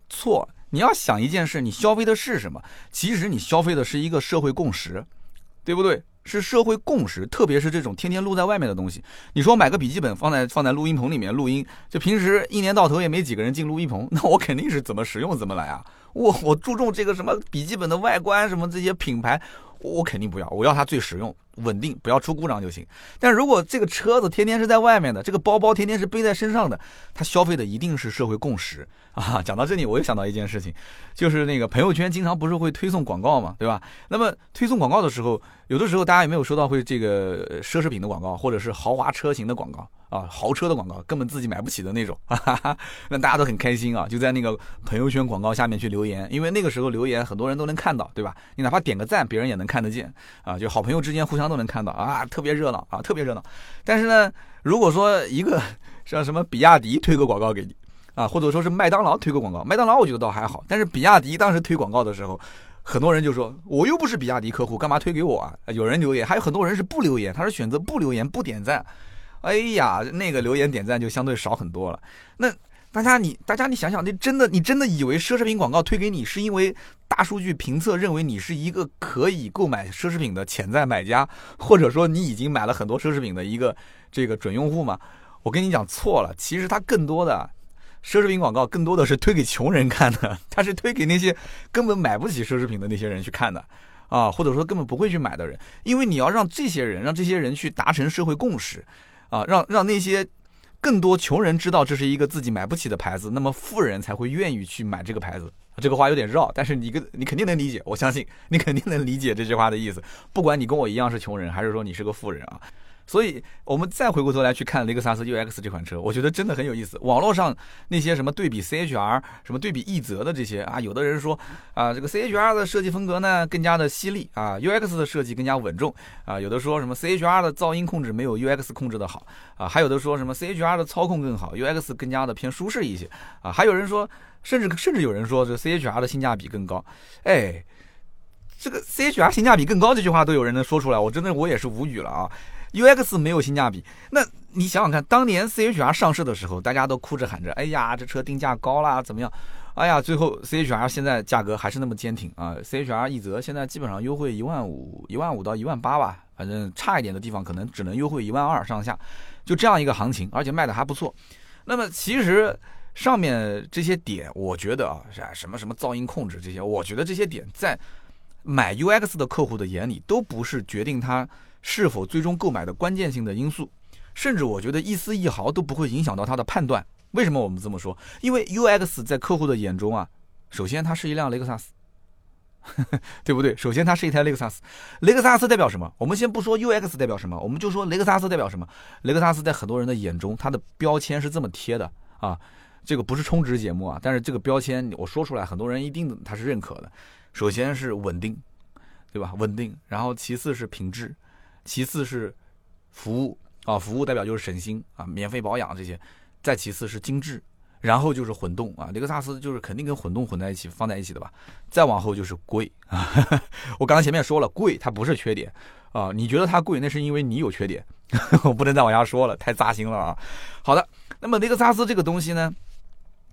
[0.10, 0.48] 错。
[0.70, 2.62] 你要想一件事，你消费的是什么？
[2.92, 5.04] 其实你消费的是一个社会共识，
[5.66, 6.04] 对不对？
[6.24, 9.04] 是社会共识，特别是这种天天露在外面的东西。
[9.34, 15.84] 你说买个笔记本放在放在录音棚里面录音，就平时一年到头也没几个人进录音棚， 那我肯定是怎么实用怎么来啊。
[16.14, 19.42] 我我注重这个什么笔记本的外观，什么这些品牌，
[19.80, 22.86] 我肯定不要，我要它最实用、稳定，不要出故障就行。
[23.20, 26.80] 但如果这个车子天天是在外面的，这个包包天天是背在身上的，
[27.14, 29.42] 它消费的一定是社会共识 啊。
[29.44, 30.74] 讲到这里，我又想到一件事情，
[31.14, 33.82] 就是那个朋友圈经常不是会推送广告嘛，对吧？
[34.10, 39.88] 那么推送广告的时候，有的时候大家有没有收到会这个奢侈品的广告，或者是豪华车型的广告？
[40.12, 48.36] 啊，豪车的广告根本自己买不起的那种，哈哈，那大家都很开心啊，就在那个朋友圈广告下面去留言，因为那个时候留言很多人都能看到，对吧？
[48.58, 53.44] 你哪怕点个赞，别人也能看得见啊，就好朋友之间互相都能看到啊，特别热闹啊，特别热闹。
[53.84, 54.32] 但是呢，
[54.64, 55.62] 如果说一个
[56.06, 57.76] 像什么比亚迪推个广告给你
[58.16, 62.40] 啊，或者说是麦当劳推个广告，麦当劳我觉得倒还好，但是比亚迪当时推广告的时候，
[62.82, 65.54] 很多人就说我又不是比亚迪客户，干嘛推给我啊？
[65.68, 68.86] 有人留言，还有很多人是不留言，他是选择不留言不点赞。
[69.42, 72.00] 哎呀，那个留言点赞就相对少很多了。
[72.38, 72.52] 那
[72.92, 76.76] 大家你大家你想想，你真的你真的以为奢侈品广告推给你是因为
[77.12, 81.28] 大数据评测认为你是一个可以购买奢侈品的潜在买家，
[81.60, 83.76] 或者说你已经买了很多奢侈品的一个
[84.10, 84.98] 这个准用户吗？
[85.44, 87.50] 我跟你讲错了，其实它更多的
[88.02, 91.36] 奢侈品广告更多的是推给穷人看的，它是推给那些
[91.70, 93.62] 根本买不起奢侈品的那些人去看的
[94.08, 98.86] 啊，或者说根本不会去买的人，因为你要让这些人让这些人去达成社会共识。
[99.30, 100.28] 啊，让让那些
[100.82, 105.54] 更多穷人知道这是一个自己买不起的牌子，那么富人才会愿意去买这个牌子。
[105.78, 110.04] 这个话有点绕，但是你跟你肯定能理解，我相信你肯定能理解这句话的意思。
[110.34, 112.60] 不管你跟我一样是穷人，还是说你是个富人啊。
[113.08, 116.98] 所以，我们再回过头来去看雷克萨斯 UX 这款车，我觉得真的很有意思。
[117.02, 117.56] 网络上
[117.90, 121.38] 那些什么对比 CHR、什么对比奕泽的这些啊，有的人说
[121.74, 125.94] 啊，这个 CHR 的设计风格呢更加的犀利啊，UX 的设计更加稳重
[126.26, 126.40] 啊。
[126.40, 129.26] 有的说什么 CHR 的噪音控制没有 UX 控制的好
[129.58, 133.10] 啊，还有的说什么 CHR 的操控更好，UX 更加的偏舒适一些
[133.42, 133.52] 啊。
[133.52, 134.10] 还有人说，
[134.44, 136.84] 甚至甚至有人说这 CHR 的性价比更高，
[137.24, 137.64] 哎。
[138.64, 142.30] 这个 CHR 性价比更高这句话都有人能说出来，我真的我也是无语了啊。
[142.74, 149.32] UX 没有性价比，那你想想看，当年 CHR 上市的时候，大家都哭着喊着，哎呀，这车定价高啦，怎么样？
[149.74, 158.98] 哎呀，最后 CHR 现在价格还是那么坚挺啊！CHR 一泽现在基本上优惠一万五，一万五到一万八吧，反正差一点的地方可能只能优惠一万二上下，
[159.46, 161.14] 就这样一个行情，而且卖的还不错。
[161.64, 162.54] 那么其实
[162.96, 165.00] 上面这些点，我觉得啊，
[165.34, 167.80] 什么什么噪音控制这些，我觉得这些点在
[168.44, 171.28] 买 UX 的客户的眼里都不是决定他
[171.62, 173.70] 是否最终购买的关键性的因素，
[174.14, 176.86] 甚至我觉得一丝一毫都不会影响到他的判断。
[177.12, 177.98] 为什么我们这么说？
[178.22, 180.08] 因为 UX 在客户的眼中啊，
[180.50, 181.72] 首先它是一辆雷克萨斯，
[183.24, 183.56] 对不对？
[183.56, 184.62] 首先它是一台雷克萨斯，
[185.02, 185.94] 雷克萨斯代表什么？
[185.98, 188.68] 我们先不说 UX 代表什么，我们就说雷克萨斯代表什么？
[189.02, 192.40] 雷克萨斯在很多人的眼中，它的标签是这么贴的啊，
[192.86, 196.92] 这个不是充值节目啊，但是这个标签我说出来，很多人一定他是认可的。
[197.34, 198.38] 首先是稳定，
[199.12, 199.34] 对吧？
[199.38, 201.14] 稳定，然后其次是品质，
[201.66, 202.34] 其次是
[202.90, 206.00] 服务啊，服务代表就是省心啊，免费保养这些。
[206.44, 207.42] 再其次是精致，
[207.80, 211.32] 然后就是混动啊，雷克萨斯就是肯定跟混动混在一起放在一起的吧。
[211.70, 213.08] 再往后就是贵啊，
[213.78, 215.54] 我刚才前面说了，贵它不是缺点
[215.92, 217.86] 啊，你觉得它贵，那是因为你有缺点，
[218.44, 220.18] 我不能再往下说了，太扎心了啊。
[220.64, 220.88] 好的，
[221.20, 222.52] 那么雷克萨斯这个东西呢？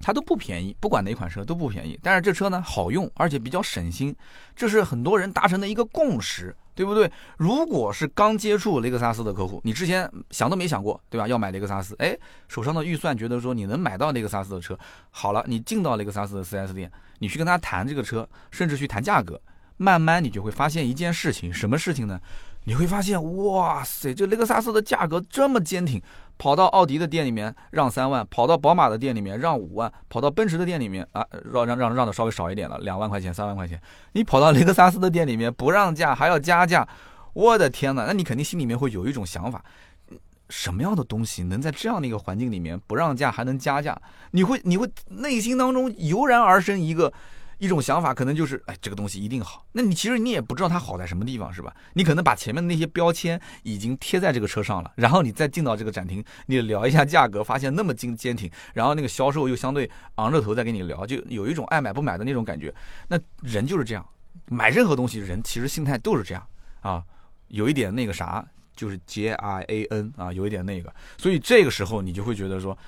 [0.01, 1.99] 它都不便宜，不管哪款车都不便宜。
[2.03, 4.15] 但是这车呢好用，而且比较省心，
[4.55, 7.11] 这是很多人达成的一个共识，对不对？
[7.37, 11.27] 如果是刚接触雷克萨斯的客户，你之前想都没想过，对吧？
[11.27, 14.79] 要买雷克萨斯，哎，手上的预算觉得说你能买到雷克萨斯的车，
[15.11, 16.89] 好了，你进到雷克萨斯的 4S 店，
[17.19, 19.41] 你去跟他谈这个车，甚至去谈价格，
[19.77, 22.21] 慢慢你就会发现一件事情，什么事情呢？
[22.69, 26.03] 你会发现，哇塞，这雷克萨斯的价格这么坚挺，
[26.37, 33.81] 跑到奥迪的店里面让三万，跑到宝马的店里面让五万，跑到奔驰的店里面啊，让让让让的稍微少一点了，两万块钱、三万块钱。
[34.13, 36.87] 你跑到雷克萨斯的店里面不让价还要加价，
[37.33, 38.05] 我的天哪！
[38.05, 39.65] 那你肯定心里面会有一种想法，
[40.51, 43.99] 什么样的东西能在这样的一个环境里面不让价还能加价？
[44.33, 47.11] 你会你会内心当中油然而生一个。
[47.59, 49.67] 一种想法可能就是，哎，这个东西一定好。
[49.73, 51.75] 那你其实你也不知道它好在什么地方，是吧？
[51.93, 62.73] 你可能把前面的那些标签已经贴在这个车上了，然后你再进到这个展厅，你聊一下价格，发现那么坚坚挺，然后那个销售又相对昂着头在跟你聊，就有一种爱买不买的那种感觉。
[63.09, 64.09] 那人就是这样，
[64.47, 66.47] 买任何东西，人其实心态都是这样
[66.81, 67.03] 啊，
[67.49, 72.79] 有一点那个啥，就是 J I A N 啊，有一点那个，所以这个时候你就会觉得说，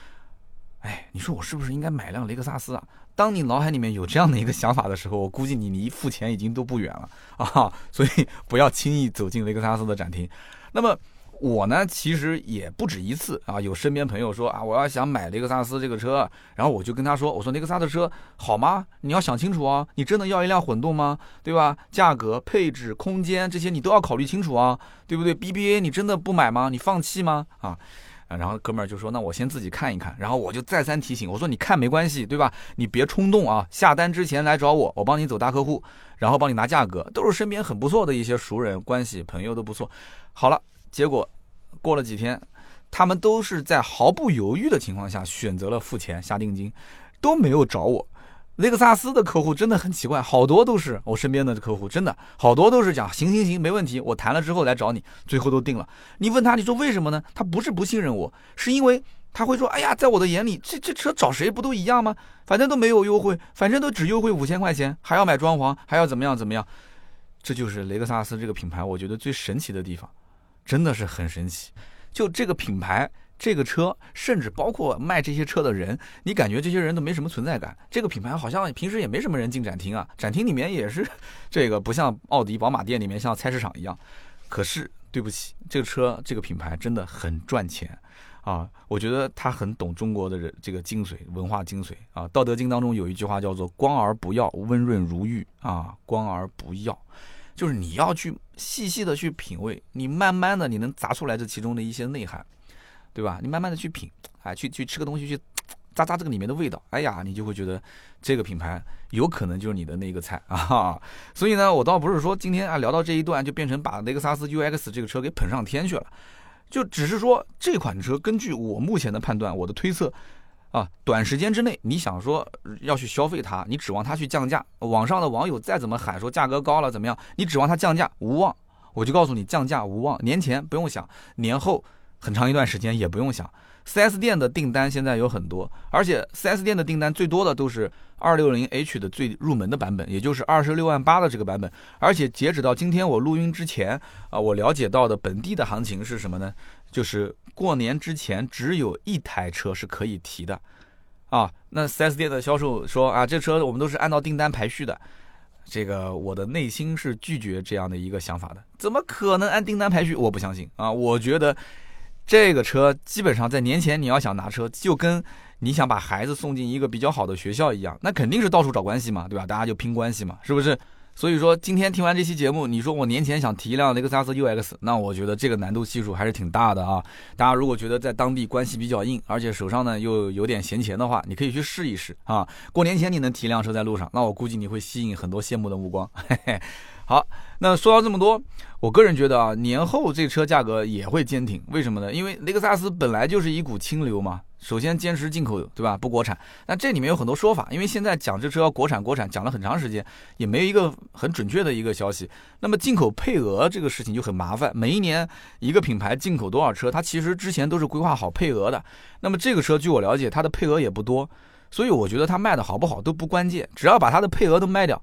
[0.78, 2.82] 哎，你说我是不是应该买辆雷克萨斯啊？
[3.14, 7.72] 当你脑海里面有这样的一个想法的时候，我估计你离付钱已经都不远了啊！
[7.92, 10.28] 所以不要轻易走进雷克萨斯的展厅。
[10.72, 10.96] 那么
[11.40, 18.86] 我呢，其实也不止一次啊，有身边朋友说啊，我要想买雷克萨斯这个车，然后我就跟他说，我说雷克萨斯车好吗？
[19.00, 21.18] 你要想清楚啊，你真的要一辆混动吗？
[21.42, 21.76] 对吧？
[21.90, 26.68] 价格、配置、空间这些你都要考虑清楚啊，对不对？BBA 你真的不买吗？
[26.70, 27.46] 你放弃吗？
[27.60, 27.78] 啊？
[28.38, 32.52] 然后哥们儿就说：“那我先自己看一看。”然后我就再三提醒我说：“你看没关系，对吧？
[32.76, 33.66] 你别冲动啊！
[33.70, 35.82] 下单之前来找我，我帮你走大客户，
[36.16, 39.90] 然后帮你拿价格，都是身边很不错的一些熟人关系朋友都不错。
[40.32, 41.28] 好了，结果
[41.82, 42.40] 过了几天，
[42.90, 46.72] 他们都是在毫不犹豫的情况下选择了付钱下定金，
[47.20, 48.06] 都没有找我。”
[48.60, 55.88] 雷克萨斯的客户真的很奇怪，好多都是我身边的客户，真的好多都是讲行行行，没问题，我谈了之后来找你，最后都定了。
[56.18, 57.22] 你问他，你说为什么呢？
[57.34, 62.14] 他不是不信任我，是因为他会说，哎呀，在我的眼里，这这车找谁不都一样吗？
[62.44, 66.66] 反正都没有优惠，反正都只优惠五千块钱，还要买装潢，还要怎么样怎么样？
[67.42, 70.06] 这就是雷克萨斯这个品牌，我觉得最神奇的地方，
[70.66, 71.70] 真的是很神奇。
[72.12, 73.10] 就这个品牌。
[73.40, 77.74] 这个车，甚至包括卖这些车的人，你感觉这些人都没什么存在感。
[77.90, 81.04] 这个品牌好像平时也没什么人进展厅啊，展厅里面也是
[81.48, 83.98] 这个不像奥迪、宝马店里面像菜市场一样。
[84.46, 87.98] 可是对不起，这个车这个品牌真的很赚钱
[88.42, 88.68] 啊！
[88.88, 92.24] 我觉得他很懂中国的人这个精髓文化精髓啊。
[92.28, 96.98] 《道德经》当中有一句话叫做“光而不要，温润如玉”啊，“光而不要”，
[97.56, 102.44] 就是你要去细细的去品味，你慢慢的你能砸出来这其中的一些内涵。
[103.12, 103.38] 对吧？
[103.42, 104.10] 你慢慢的去品，
[104.42, 105.36] 哎，去去吃个东西，去
[105.94, 107.82] 咂咂这个里面的味道，哎呀，你就会觉得
[108.22, 110.98] 这个品牌有可能就是你的那个菜啊。
[111.34, 116.06] 所以呢，我倒不是说今天啊聊到这一段就变成把雷克萨斯 UX 这个车给捧上天去了，
[116.70, 120.10] 就只是说这款车根据我目前的判断，我的推测
[120.70, 122.48] 啊，短时间之内你想说
[122.80, 128.54] 要去消费它，你指望它去降价，网上的网友再怎么喊说价格高了怎么样，你指望它降价无望。
[128.94, 131.84] 我就告诉你，降价无望，年前不用想，年后。
[132.20, 133.50] 很长一段时间也不用想
[133.86, 141.70] ，4S 店的订单现在有很多，而且 4S 店的订单最多的都是 260H 的最入门的版本，也就是二十六万八的这个版本。
[141.98, 146.52] 而且截止到今天我录音之前啊，我了解到的本地的行情是什么呢？
[146.90, 150.60] 就是过年之前只有一台车是可以提的，
[151.30, 155.00] 啊，那 4S 店的销售说啊，这车我们都是按照订单排序的。
[155.64, 160.16] 这个我的内心是拒绝这样的一个想法的，怎么可能按订单排序？
[160.16, 160.90] 我不相信啊！
[160.90, 161.56] 我觉得
[162.26, 165.22] 这个车基本上在年前你要想拿车，就跟
[165.58, 169.46] 你想把孩子送进一个比较好的学校一样，那肯定是到处找关系嘛，对吧？
[169.46, 170.78] 大家就拼关系嘛，是不是？
[171.16, 177.04] 所以说，今天听完这期节目，你说我年前想提一辆雷克萨斯 UX，那我觉得这个难度系数还是挺大的啊。
[177.36, 182.48] 大家如果觉得在当地关系比较硬，而且手上呢又有点闲钱的话，你可以去试一试啊。
[182.72, 186.08] 过年前你能提辆车在路上，那我估计你会吸引很多羡慕的目光。
[186.14, 186.60] 嘿嘿。
[187.04, 187.26] 好，
[187.62, 188.40] 那说到这么多，
[188.80, 192.10] 我个人觉得啊，年后这车价格也会坚挺，为什么呢？
[192.10, 194.40] 因为雷克萨斯本来就是一股清流嘛。
[194.58, 195.94] 首先坚持进口，对吧？
[195.96, 196.36] 不国产。
[196.66, 200.02] 那这里面有很多说法，因为现在讲这车国产，国产讲了很长时间，
[200.38, 202.28] 也没有一个很准确的一个消息。
[202.60, 208.82] 那么进口配额这个事情就很麻烦，每一年一个品牌进口多少车，它其实之前都是规划好配额的。
[209.20, 211.28] 那么这个车据我了解，它的配额也不多，
[211.70, 215.02] 所以我觉得它卖的好不好都不关键，只要把它的配额都卖掉，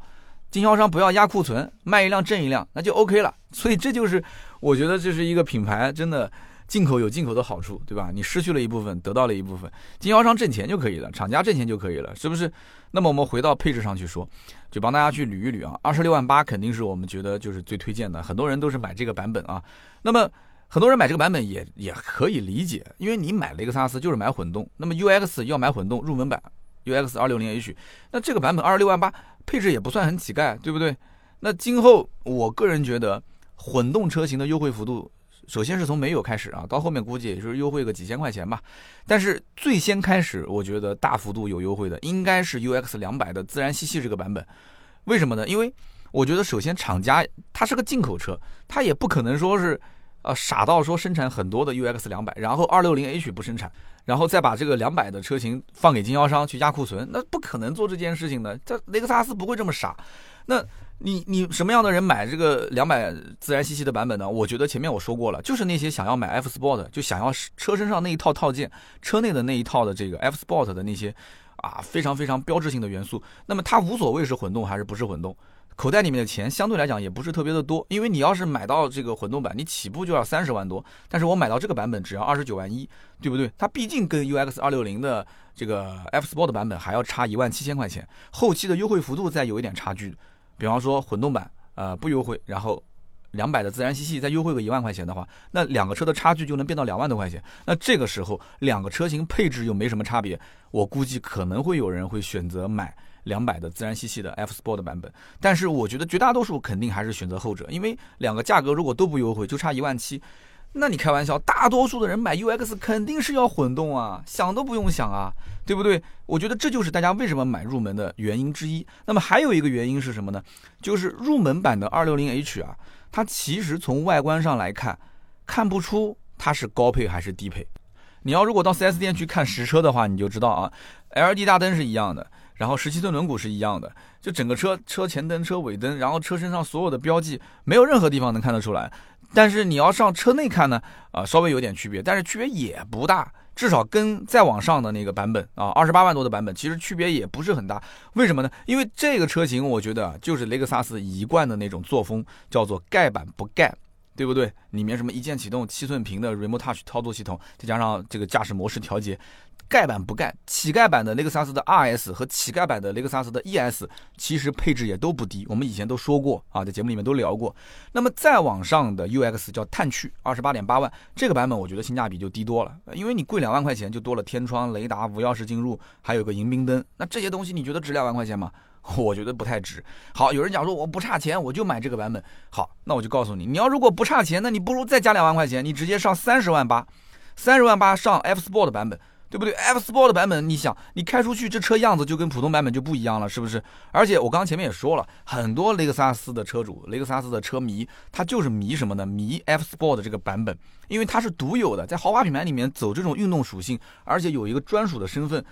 [0.51, 3.33] 经销商不要压库存，卖一辆挣一辆，那就 OK 了。
[3.51, 4.23] 所以这就是
[4.59, 6.31] 我觉得这是一个品牌真的。
[6.67, 8.11] 进口有进口的好处，对吧？
[8.13, 12.51] 你失去了一部分，得到了一部分，经销商挣钱就可以了，厂家挣钱就可以了，是不是？
[12.91, 14.27] 那么我们回到配置上去说，
[14.69, 15.79] 就帮大家去捋一捋啊。
[15.81, 19.63] 二十六万八肯定是我们觉得就是最推荐的，很多人都是买这个版本啊。
[20.01, 20.29] 那么
[20.67, 26.41] 很多人买这个版本也也可以理解，因为你买雷克萨斯就是买混动，那么 UX 要买混动入门版
[26.83, 27.73] UX 二六零 H，
[28.11, 29.13] 那这个版本二十六万八
[29.47, 30.95] 配置也不算很乞丐，对不对？
[31.39, 33.23] 那今后我个人觉得
[33.55, 35.11] 混动车型的优惠幅度。
[35.47, 38.61] 首先是从没有开始啊，到后面估计也就是优惠个几千块钱吧。
[39.05, 44.45] 但是最先开始，我觉得大幅度有优惠的应该是 UX 两百的自然吸气这个版本。
[45.05, 45.47] 为什么呢？
[45.47, 45.73] 因为
[46.11, 48.37] 我觉得首先厂家它是个进口车，
[48.67, 49.79] 它也不可能说是
[50.27, 53.71] 呃傻到说生产很多的 UX 两百，然后二六零 H 不生产，
[54.03, 58.59] 然后再把这个两百的车型放给经销商去压库存，那不可能做这件事情的。
[58.65, 59.95] 这雷克萨斯不会这么傻。
[60.47, 60.61] 那
[60.99, 64.29] 你你什么样的人买这个两百自然吸气的版本呢？
[64.29, 68.69] 我觉得前面我说过了，就是那些想要买 F Sport，就想要车身上那一套套件，
[69.01, 71.15] 车内的那一套的这个 F Sport 的那些
[71.57, 73.23] 啊非常非常标志性的元素。
[73.45, 75.35] 那么它无所谓是混动还是不是混动，
[75.77, 82.89] 口袋里面的钱相对来讲也不是特别的多，因为你要是买到这个混动版，你起步就要三十万多，但是我买到这个版本只要二十九万一，
[83.21, 83.51] 对不对？
[83.59, 90.17] 它毕竟跟 UX 二六零的这个 F Sport 版本还要差一万七千块钱，后期的优惠幅度再有一点差距。
[90.57, 92.83] 比方说混动版，呃不优惠，然后
[93.31, 97.43] 两百的自然吸气再优惠个一万块钱的话，那两个车的差距就能变到两万多块钱。
[97.67, 100.39] 那这个时候两个车型配置又没什么差别，
[100.71, 102.97] 我估计可能会有人会选择买
[103.27, 105.11] 两百的自然吸气的 F Sport 版本。
[105.39, 110.21] 但是我觉得绝大多数肯定还是选择后者，因为两个价格如果都不优惠，就差一万七。
[110.73, 115.31] 那你开玩笑，大多数的人买 UX 肯定是要混动啊，想都不用想啊，
[115.65, 116.03] 对不对？
[116.25, 118.85] 我觉得这就是大家为什么买入门的原因之一。
[119.05, 120.43] 那么还有一个原因是什么呢？
[120.81, 122.75] 就是入门版的 260H 啊，
[123.11, 124.99] 它其实从外观上来看，
[125.47, 127.65] 看不出它是高配还是低配。
[128.23, 130.71] 你要如果到 4S 店去看实车的话，你就知道啊
[131.15, 138.91] ，LED 大灯是一样的，然后十七寸轮毂是一样的，就整个车车前灯、车尾灯，然后车身上所有的标记，没有任何地方能看得出来。
[139.33, 140.81] 但是你要上车内看呢，
[141.11, 147.81] 啊，稍微有点区别，但是区别也不大，至少跟再往上的那个版本啊，二十八万多的版本，其实区别也不是很大。
[148.13, 148.49] 为什么呢？
[148.65, 153.75] 因为这个车型，我觉得就是雷克萨斯一贯的那种作风，叫做盖板不盖，
[154.15, 154.49] 对不对？
[154.69, 159.19] 里面什么一键启动、七寸屏的 Remote Touch 操作系统，再加上这个驾驶模式调节。
[159.69, 163.83] 盖板不盖，乞丐版的雷克萨斯的 RS 和乞丐版的雷克萨斯的 ES，
[164.17, 165.45] 其实配置也都不低。
[165.49, 167.53] 我们以前都说过啊，在节目里面都聊过。
[167.91, 176.83] 那么再往上的 UX 叫探趣，二十八点八万，这个版本我觉得性价比就低多了，因为你贵两万块钱就多了天窗、雷达、无钥匙进入，还有个迎宾灯。
[176.97, 178.51] 那这些东西你觉得值两万块钱吗？
[178.95, 179.83] 我觉得不太值。
[180.13, 182.23] 好，有人讲说我不差钱，我就买这个版本。
[182.49, 186.87] 好，那我就告诉你，你要如果不差钱，那你不如再加两万块钱，你直接上三十万八，
[187.35, 188.97] 三十万八上 F Sport 版本。
[189.29, 193.61] 对不对？F Sport 的版本，你想，你开出去这车样子就跟普通版本就不一样了，是不是？
[193.91, 199.05] 而且我刚刚前面也说了，很多雷克萨斯的车主、雷克萨斯的车迷，他就是迷什么呢？
[199.05, 200.57] 迷 F Sport 这个版本，
[200.87, 205.43] 因为它是独有的，在豪华品牌里面走这种运动属性，而且有一个专属的身份，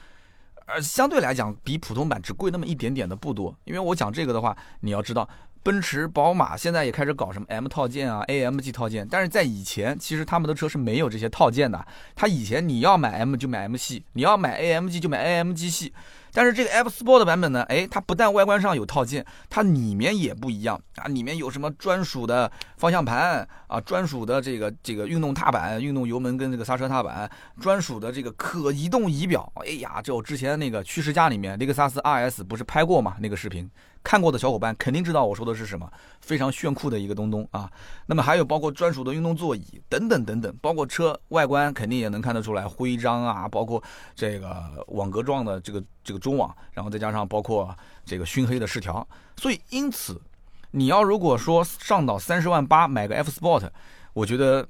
[0.65, 3.53] 而相对来讲比普通版只贵那么一点点的不多。
[3.65, 5.27] 因为我讲这个的话，你要知道。
[5.65, 11.83] 奔驰、宝马现在也开始搞什么 M 套件啊、AMG 套件，但是在以前其实他们的车是没有这些套件的。
[12.15, 15.91] 它以前你要买 M 就买 M 系，你要买 AMG 就买 AMG 系。
[16.31, 27.27] 但是这个 F Sport 版本呢，哎，它不但外观上有套件，它里面也不一样啊，里面有什么专属的方向盘啊，专属的这个这个运动踏板、运动油门跟这个刹车踏板，
[27.59, 29.51] 专属的这个可移动仪表。
[29.55, 33.67] 哎呀，这我之前那个趋势家里面雷克萨斯 RS 不是拍过嘛那个视频。
[34.05, 35.91] 看过的小伙伴肯定知道我说的是什么，
[36.21, 37.67] 非常炫酷的一个东东啊。
[38.05, 43.83] 那么还有包括专属的运动座椅等等等等，包括车外观肯定也能看得出来徽章啊，包括
[44.15, 47.75] 这个网格状的这个这个中网，然后再加上包括
[48.05, 49.05] 这个熏黑的饰条。
[49.37, 50.21] 所以因此，
[50.69, 53.67] 你要如果说上到三十万八买个 F Sport，
[54.13, 54.67] 我觉得。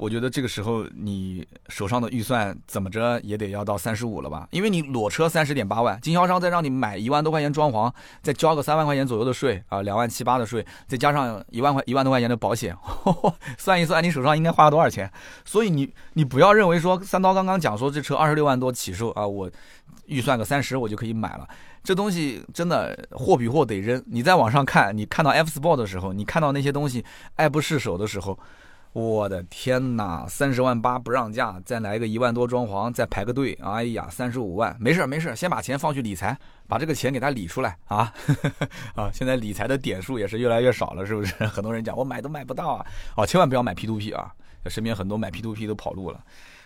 [0.00, 4.48] 我觉得这个时候你手上的预算怎么着也得要到三十五了吧？
[4.50, 7.92] 因为你裸车三十点八万，经销商再让你买一万多块钱装潢，
[8.22, 12.74] 再交个三万块钱左右的税啊，两万七八的税，再加上一万块一万多块钱的保险，
[13.58, 15.12] 算一算你手上应该花了多少钱？
[15.44, 19.50] 所以你你不要认为说三刀刚刚讲说这车二十六万多起售啊，我
[20.06, 21.46] 预算个三十我就可以买了，
[21.84, 24.02] 这东西真的货比货得扔。
[24.06, 27.04] 你在网上看，你看到 F Sport 的时候，你看到那些东西
[27.36, 28.38] 爱不释手的时候。
[28.92, 36.36] 我的天哪，三十万八不让价，再来个一万多装潢，再排个队，哎呀，三十五万，没事没事，先把钱放去理财，
[36.66, 38.12] 把这个钱给他理出来啊
[38.96, 39.08] 啊！
[39.12, 41.32] 现在理财的点数也是越来越少了，是不是？
[41.46, 42.86] 很多人讲我买都买不到啊，
[43.16, 44.32] 哦，千万不要买 P to P 啊，
[44.66, 46.20] 身边很多买 P to P 都跑路了。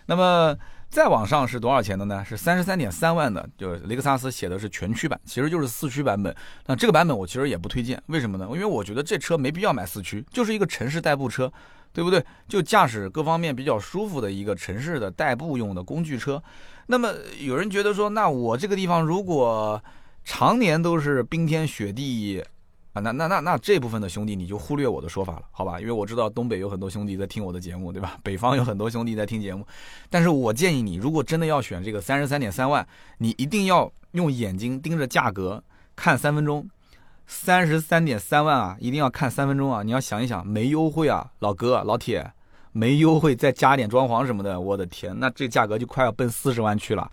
[0.06, 0.56] 那么
[0.88, 2.24] 再往上是多少钱的呢？
[2.24, 6.34] 是三十三点三万的，就是雷克萨斯写的是全驱版，其实就是四驱版本。
[6.64, 8.46] 那这个版本我其实也不推荐，为什么呢？
[8.50, 11.52] 因为我觉得这车没必要买四驱，就是一个城市代步车。
[11.94, 12.22] 对不对？
[12.48, 16.42] 就驾驶各方面比较舒服的一个城市的代步用的工具车。
[16.88, 19.82] 那么有人觉得说，那我这个地方如果
[20.24, 22.42] 常年都是冰天雪地
[22.94, 25.80] 啊，那那那那这部分的兄弟你就忽略我的说法了，好吧？
[25.80, 28.18] 因为我知道东北有很多兄弟在听我的节目，对吧？
[28.22, 29.66] 北方有很多兄弟在听节目。
[30.10, 32.86] 但是我建议你，如果真的要选这个三十三点三万，
[33.18, 35.62] 你一定要用眼睛盯着价格
[35.94, 36.68] 看三分钟。
[37.26, 39.82] 三十三点三万啊，一定要看三分钟啊！
[39.82, 42.30] 你要想一想，没优惠啊，老哥老铁，
[42.72, 47.10] 没优惠再加点装潢什么的，我的天，那这价格就快要奔四十万去了。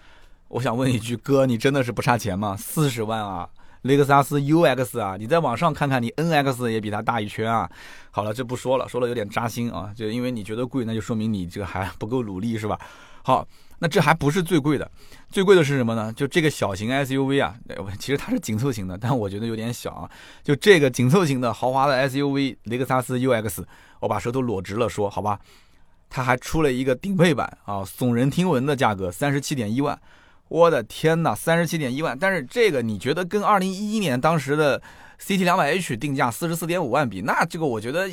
[0.49, 2.55] 我想问一句，哥，你真的是不差钱吗？
[2.57, 3.47] 四十万啊，
[3.83, 7.69] 雷克萨斯 UX 啊，你在网上看看，你 NX 也比它大一圈啊。
[8.11, 12.79] 好了，这不说了，说了有点扎心啊，就因为你觉得贵，那就说明你这个还不够努力是吧？
[13.23, 13.47] 好。
[13.83, 14.91] 那这还不是最贵的，
[15.31, 16.13] 最贵的是什么呢？
[16.13, 17.55] 就这个小型 SUV 啊，
[17.97, 20.07] 其实它是紧凑型的，但我觉得有点小啊。
[20.43, 23.63] 就这个紧凑型的豪华的 SUV 雷克萨斯 UX，
[23.99, 25.39] 我把舌头裸直了说，好吧，
[26.11, 29.99] 它还出了一个顶配版啊，耸人听闻的价格三十七点一万，
[30.47, 32.15] 我的天哪，三十七点一万！
[32.15, 34.79] 但是这个你觉得跟二零一一年当时的
[35.19, 38.07] CT 两百 H 定价四十四点五万比，那这个我觉得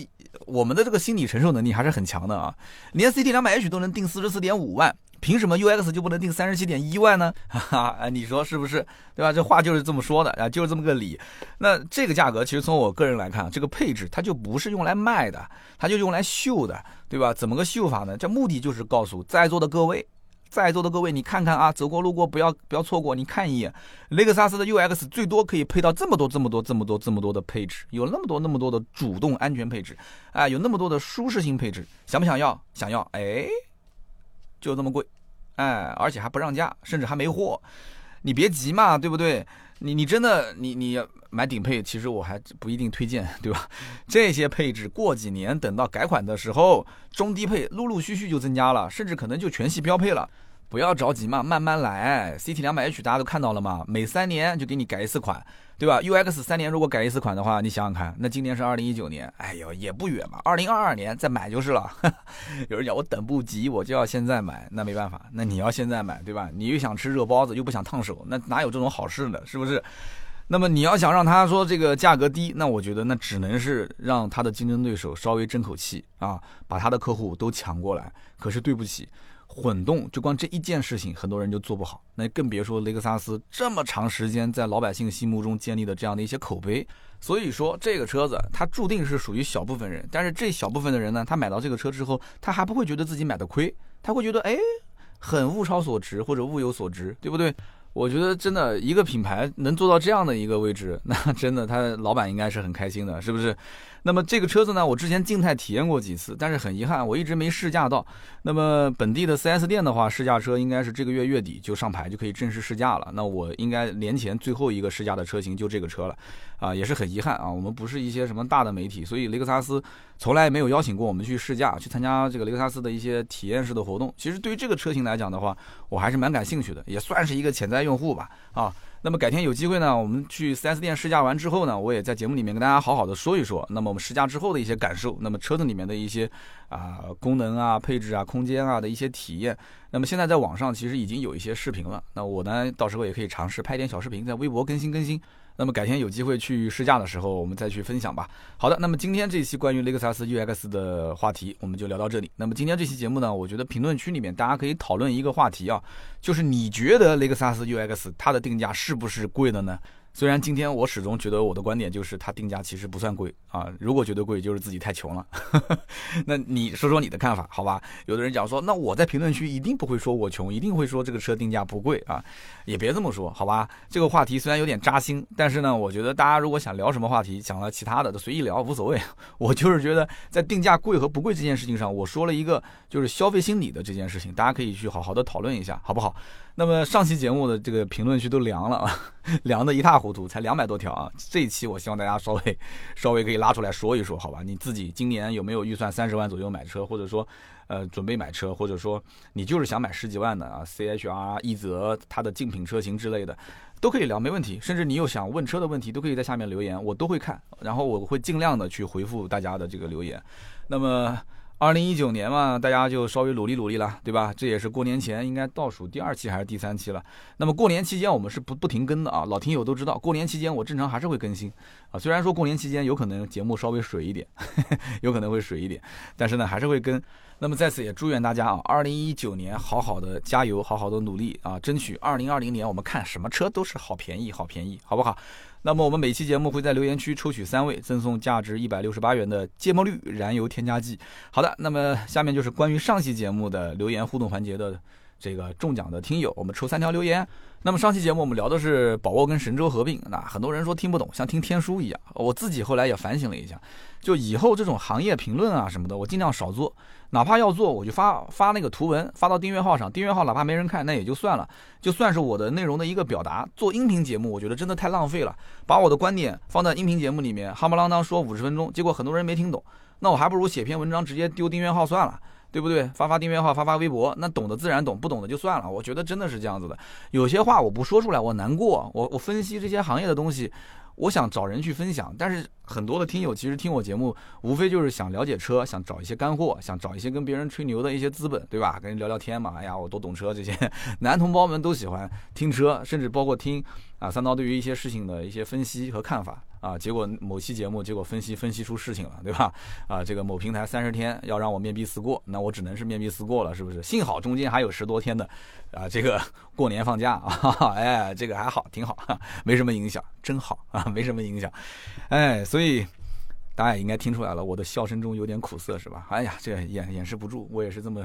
[0.46, 2.54] 我们的这个心理承受能力还是很强的啊，
[2.92, 4.96] 连 CT 两百 H 都能定四十四点五万。
[5.20, 7.32] 凭什么 UX 就不能定三十七点一万呢？
[7.48, 7.58] 哈
[7.98, 8.84] 哈，你说是不是？
[9.14, 9.32] 对吧？
[9.32, 11.18] 这话就是这么说的啊，就是这么个理。
[11.58, 15.44] 那这个价格其实从我个人来看，这个配置它就不是用来卖的，
[15.78, 17.34] 它就用来秀的，对吧？
[17.34, 18.16] 怎么个秀法呢？
[18.16, 20.06] 这目的就是告诉在座的各位，
[20.48, 23.74] 在座的各位，你看看啊，走过路过不要不要错过，你看一眼，
[24.10, 29.98] 雷克萨斯的 UX 最多可以配到这么多这么多这么多这么多的配置，有那么多那么多的主动安全配置，
[30.32, 32.58] 啊，有那么多的舒适性配置，想不想要？
[32.72, 33.48] 想要，哎。
[34.60, 35.04] 就这么贵，
[35.56, 37.60] 哎，而且还不让价，甚至还没货，
[38.22, 39.46] 你别急嘛，对不对？
[39.80, 41.00] 你你真的你你
[41.30, 43.68] 买顶配，其实我还不一定推荐，对吧？
[44.08, 50.28] 这些配置过几年等到改款的时候，中低配陆陆续续就增加了，甚至可能就全系标配了。
[50.68, 52.36] 不要着急嘛，慢慢来。
[52.36, 55.42] CT 两百 H 大家都看到了嘛，每三年就给你改一次款，
[55.78, 61.88] 对吧？UX 三年如果改一次款的话，你想想看，那今年是二零一九年，哎呦也不远嘛，二零二二年再买就是了。
[62.68, 66.50] 有人讲我等不及，我就要现在买，那没办法，那你要现在买，对吧？
[66.52, 69.40] 你又想吃热包子，又不想烫手，那哪有这种好事呢？
[69.46, 69.80] 是不是？
[70.48, 78.12] 那么你要想让他说这个价格低，那我觉得那只能是让他的竞争对手稍微争口气啊，把他的客户都抢过来。
[78.36, 79.08] 可是对不起。
[79.60, 86.86] 混动就光这一件事情，很多人就做不好，那更别说雷克萨斯这么长时间在老百姓心目中建立的这样的一些口碑。
[87.20, 94.56] 所以说，这个车子它注定是属于小部分人，但是这小部分的人呢，他买到这个车之后，他还不会觉得自己买的亏，他会觉得哎，
[95.18, 97.52] 很物超所值或者物有所值，对不对？
[97.94, 103.56] 我觉得真的一个品牌能做到这样的一个位置，那真的他老板应该是很开心的，是不是？
[104.02, 108.04] 那么这个车子呢，我之前静态体验过几次，但是很遗憾，我一直没试驾到。
[108.42, 113.10] 那么本地的 4S 店的话，试驾车应该是这个月月底就上牌，就可以正式试驾了。
[113.12, 116.16] 那我应该年前最后一个试驾的车型就这个车了，
[116.58, 117.50] 啊，也是很遗憾啊。
[117.50, 119.82] 我们不是一些什么大的媒体，所以雷克萨斯
[120.16, 124.14] 从来没有邀请过我们去试驾，去参加这个雷克萨斯的一些体验式的活动。
[124.16, 125.56] 其实对于这个车型来讲的话，
[125.88, 128.72] 我还是蛮感兴趣的，也算是一个潜在用户吧，啊。
[129.02, 133.64] 那么改天有机会呢，我们去 4S 店试驾完之后呢，我也在节目里面跟大家好好的说一说。
[133.70, 136.28] 那么我们试驾之后的一些感受，那么车子里面的一些
[136.68, 139.56] 啊功能啊、配置啊、空间啊的一些体验。
[139.90, 145.20] 那么现在在网上其实已经有一些视频了，那我呢到时候也可以尝试拍点小视频，在微博更新更新。
[145.58, 148.30] 那么改天有机会去试驾的时候，我们再去分享吧。
[148.56, 152.30] 好的，那么今天这期关于雷克萨斯 UX 的话题，我们就聊到这里。
[152.36, 155.82] 那么今天这期节目呢，我觉得评论区里面大家可以讨论一个话题啊，
[156.20, 159.76] 就是你觉得雷克萨斯 UX 它的定价是不是贵的呢？
[160.12, 165.24] 虽然今天我始终觉得我的观点就是它定价其实不算贵啊，如果觉得贵就是自己太穷了。
[166.26, 167.80] 那你说说你的看法，好吧？
[168.06, 172.24] 有的人讲说，那我在评论区一定不会说我穷，一定会说这个车定价不贵啊，
[172.64, 173.68] 也别这么说，好吧？
[173.88, 179.00] 这个话题虽然有点扎心，但是呢，我觉得大家如果想聊什么话题，讲了其他的都随意聊，无所谓。
[179.38, 186.16] 我就是觉得在定价贵和不贵这件事情上，我说了一个就是消费心理的这件事情，大家可以去好好的讨论一下，好不好？
[186.58, 188.90] 那么上期节目的这个评论区都凉了啊，
[189.44, 191.08] 凉的一塌糊涂，才两百多条啊。
[191.16, 192.58] 这一期我希望大家稍微
[192.96, 194.42] 稍微可以拉出来说一说，好吧？
[194.42, 197.24] 你自己今年有没有预算三十万左右买车，或者说
[197.68, 199.00] 呃准备买车，或者说
[199.34, 203.38] 你就是想买十几万的啊？C H R、一泽它的竞品车型之类的，
[203.80, 204.58] 都可以聊，没问题。
[204.60, 210.20] 甚至你有想问车的问题，都可以在下面留言，我都会看，然后我会尽量的去回复大家的这个留言。
[210.66, 211.16] 那么。
[211.60, 214.32] 二零一九年嘛，大家就稍微努力努力了，对吧？
[214.36, 217.04] 这也是过年前应该倒数第二期还是第三期了。
[217.38, 221.52] 那么过年期间我们是不不停更的啊，老听友都知道，过年期间我正常还是会更新
[221.90, 221.98] 啊。
[221.98, 224.24] 虽然说过年期间有可能节目稍微水一点，
[225.02, 225.82] 有可能会水一点，
[226.16, 227.02] 但是呢还是会更。
[227.40, 235.16] 那么在此也祝愿大家啊，二零一九年好好的加油，好好的努力啊，争取二零二零年我们看什么车都是好便宜，好便宜，好不好？
[235.62, 240.98] 那么我们每期节目会在留言区抽取三位，赠送价值一百六十八元的芥末绿燃油添加剂。
[241.30, 244.80] 好的，那么下面就是关于上期节目的留言互动环节的
[245.18, 247.26] 这个中奖的听友，我们抽三条留言。
[247.62, 252.00] 那么上期节目我们聊的是宝沃跟神州合并，那很多人说听不懂，像听天书一样。
[252.14, 253.60] 我自己后来也反省了一下，
[254.00, 256.72] 就以后这种行业评论啊什么的，我尽量少做，
[257.10, 261.48] 哪怕要做，我就发发那个图文发到订阅号上，订阅号哪怕没人看，那也就算了，
[261.80, 263.48] 就算是我的内容的一个表达。
[263.56, 265.34] 做音频节目，我觉得真的太浪费了，
[265.66, 269.62] 把我的观点放在音频节目里面，夯不啷当说五十分钟，结果很多人没听懂，
[270.00, 272.18] 那我还不如写篇文章直接丢订阅号算了。
[272.50, 272.88] 对不对？
[272.94, 275.68] 发发订阅号，发发微博，那懂的自然懂，不懂的就算了。
[275.68, 276.74] 我觉得真的是这样子的。
[277.10, 278.90] 有些话我不说出来，我难过。
[278.94, 280.50] 我我分析这些行业的东西，
[280.98, 282.14] 我想找人去分享。
[282.18, 288.78] 但是很多的听友其实听我节目，无非就是想了解车，想找一些干货，想找一些跟别人吹牛的一些资本，对吧？
[288.80, 289.54] 跟人聊聊天嘛。
[289.56, 290.52] 哎呀，我多懂车，这些
[291.00, 293.64] 男同胞们都喜欢听车，甚至包括听
[293.98, 296.42] 啊三刀对于一些事情的一些分析和看法。
[296.60, 299.54] 啊，结果某期节目，结果分析分析出事情了，对吧？
[299.86, 303.80] 啊，这个某平台三十天要让我面壁思过，那我只能是面壁思过了，是不是？
[303.80, 305.22] 幸好中间还有十多天的，
[305.70, 306.20] 啊，这个
[306.56, 308.96] 过年放假啊， 哎，这个还好，挺好，
[309.46, 311.48] 没什么影响，真好啊，没什么影响，
[312.08, 312.84] 哎，所以
[313.54, 316.08] 大家也应该听出来了，我的笑声中有点苦涩，是吧？
[316.10, 318.04] 哎呀，这掩掩饰不住，我也是这么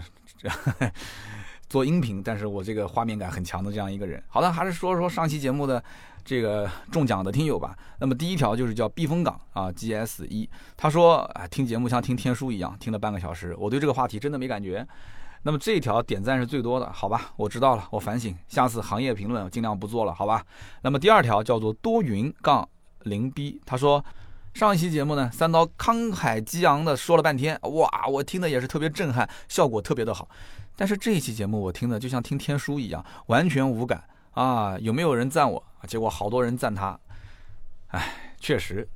[1.74, 4.22] 做音频，但是我这个画面感很强的这样一个人。
[4.28, 5.84] 好的，还是说说上期节目的。
[6.26, 14.88] 这个中奖的听友吧，那么第一条就是叫避风港啊，G S 一，他说啊，听节目像听天书一样，听了半个小时，我对这个话题真的没感觉。
[15.42, 20.46] 那么这一条点赞是最多的，好吧，我知道了，我反省，下次行业评论尽量不做了，好吧。
[20.84, 22.66] 那么第二条叫做多云杠
[23.02, 24.02] 零 B，他说
[24.54, 30.30] 上一期节目呢，三刀慷慨激昂的说了半天，哇，我听的也是特别震撼，效果特别的好。
[30.76, 34.04] 但是这一期节目我听的就像听天书一样，完全无感。
[34.32, 35.64] 啊，有没有人赞我？
[35.88, 37.00] 结果好多人赞他。
[37.90, 38.88] 哎，确实，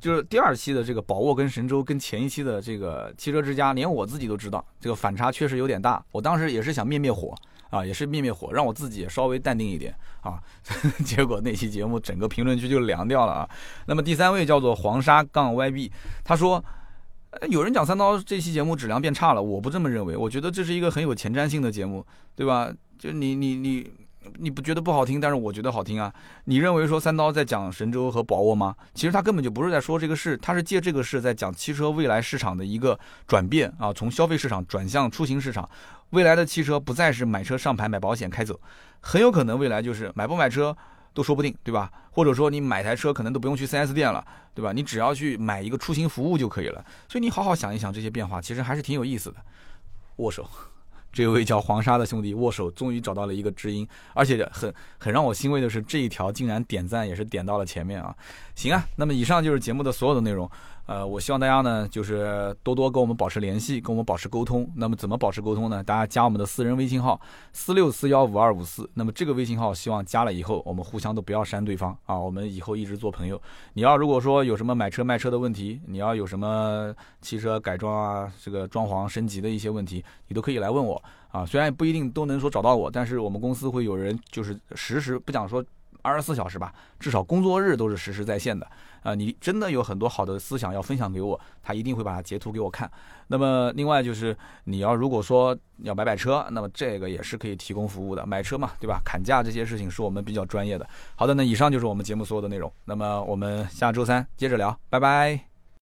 [0.00, 6.04] 就是第二期的这个宝沃跟神州跟前一期的这个汽车之家，连我自己都知道，这个反差确实有点大。
[6.10, 7.32] 我当时也是想灭灭火
[7.70, 10.42] 啊，也是灭灭火，让我自己也稍微淡定一点啊。
[11.06, 13.48] 结果那期节目整个评论区就凉掉了啊。
[13.86, 15.92] 那么第三位叫做黄沙杠 YB，
[16.24, 16.64] 他说，
[17.48, 22.04] 有人讲三刀这期节目质量变差了，我不这么认为，我觉得这是一个很有前瞻性的节目，
[22.34, 22.72] 对吧？
[22.98, 23.90] 就你你你。
[24.38, 26.10] 你不觉得不好听，但是我觉得好听啊。
[26.46, 28.74] 你认为说三刀在讲神州和宝沃吗？
[28.94, 35.68] 其实他根本就不是在说这个事，他是借这个事在讲汽车未来市场的一个转变啊，从消费市场转向出行市场。
[36.08, 38.58] 未来的汽车不再是买车上牌买保险开走，
[39.00, 40.74] 很有可能未来就是买不买车
[41.14, 41.90] 都说不定，对吧？
[42.10, 44.72] 或者说你买台车可能都不用去 4S 店了，对吧？
[44.72, 46.84] 你只要去买一个出行服务就可以了。
[47.08, 49.36] 所以你好好想一想这些变化，其实还是挺有意思的。
[50.16, 50.46] 握手。
[51.12, 58.12] 这位叫黄沙的兄弟握手，终于找到了一个知音，而且很很让我欣慰的是，这一条竟然点赞也是点到了前面啊！
[58.56, 60.50] 行啊，那么以上就是节目的所有的内容。
[60.86, 64.70] 呃，我希望大家呢，就是多多跟我们保持联系，跟我们保持沟通。
[64.76, 65.82] 那么怎么保持沟通呢？
[65.82, 67.18] 大家加我们的私人微信号
[67.54, 68.88] 四六四幺五二五四。
[68.92, 73.40] 那么这个微信号，希望加了以后，我们互相都不要删对方啊，我们以后一直做朋友。
[73.72, 81.46] 你要如果说有什么买车卖车的问题，你要有什么汽车改装啊，这个装潢升级的一些问题，你都可以来问我啊。
[81.46, 85.64] 虽然不一定都能说找到我，但是我们公司会有人就是实时不讲说。
[86.02, 86.70] 二十四小时吧，
[87.00, 88.70] 至少工作日都是实时在线的
[89.04, 89.14] 啊！
[89.14, 92.90] 你真的有很多好的思想要分享给我，他一定会把它截图给我看。
[93.28, 98.26] 那么另外就是你要如果说要买买车，那么这个也是可以提供服务的。
[98.26, 99.00] 买车嘛，对吧？
[99.04, 100.88] 砍价这些事情是我们比较专业的。
[101.14, 102.72] 好的，那以上就是我们节目所有的内容。
[102.84, 105.53] 那么我们下周三接着聊，拜拜。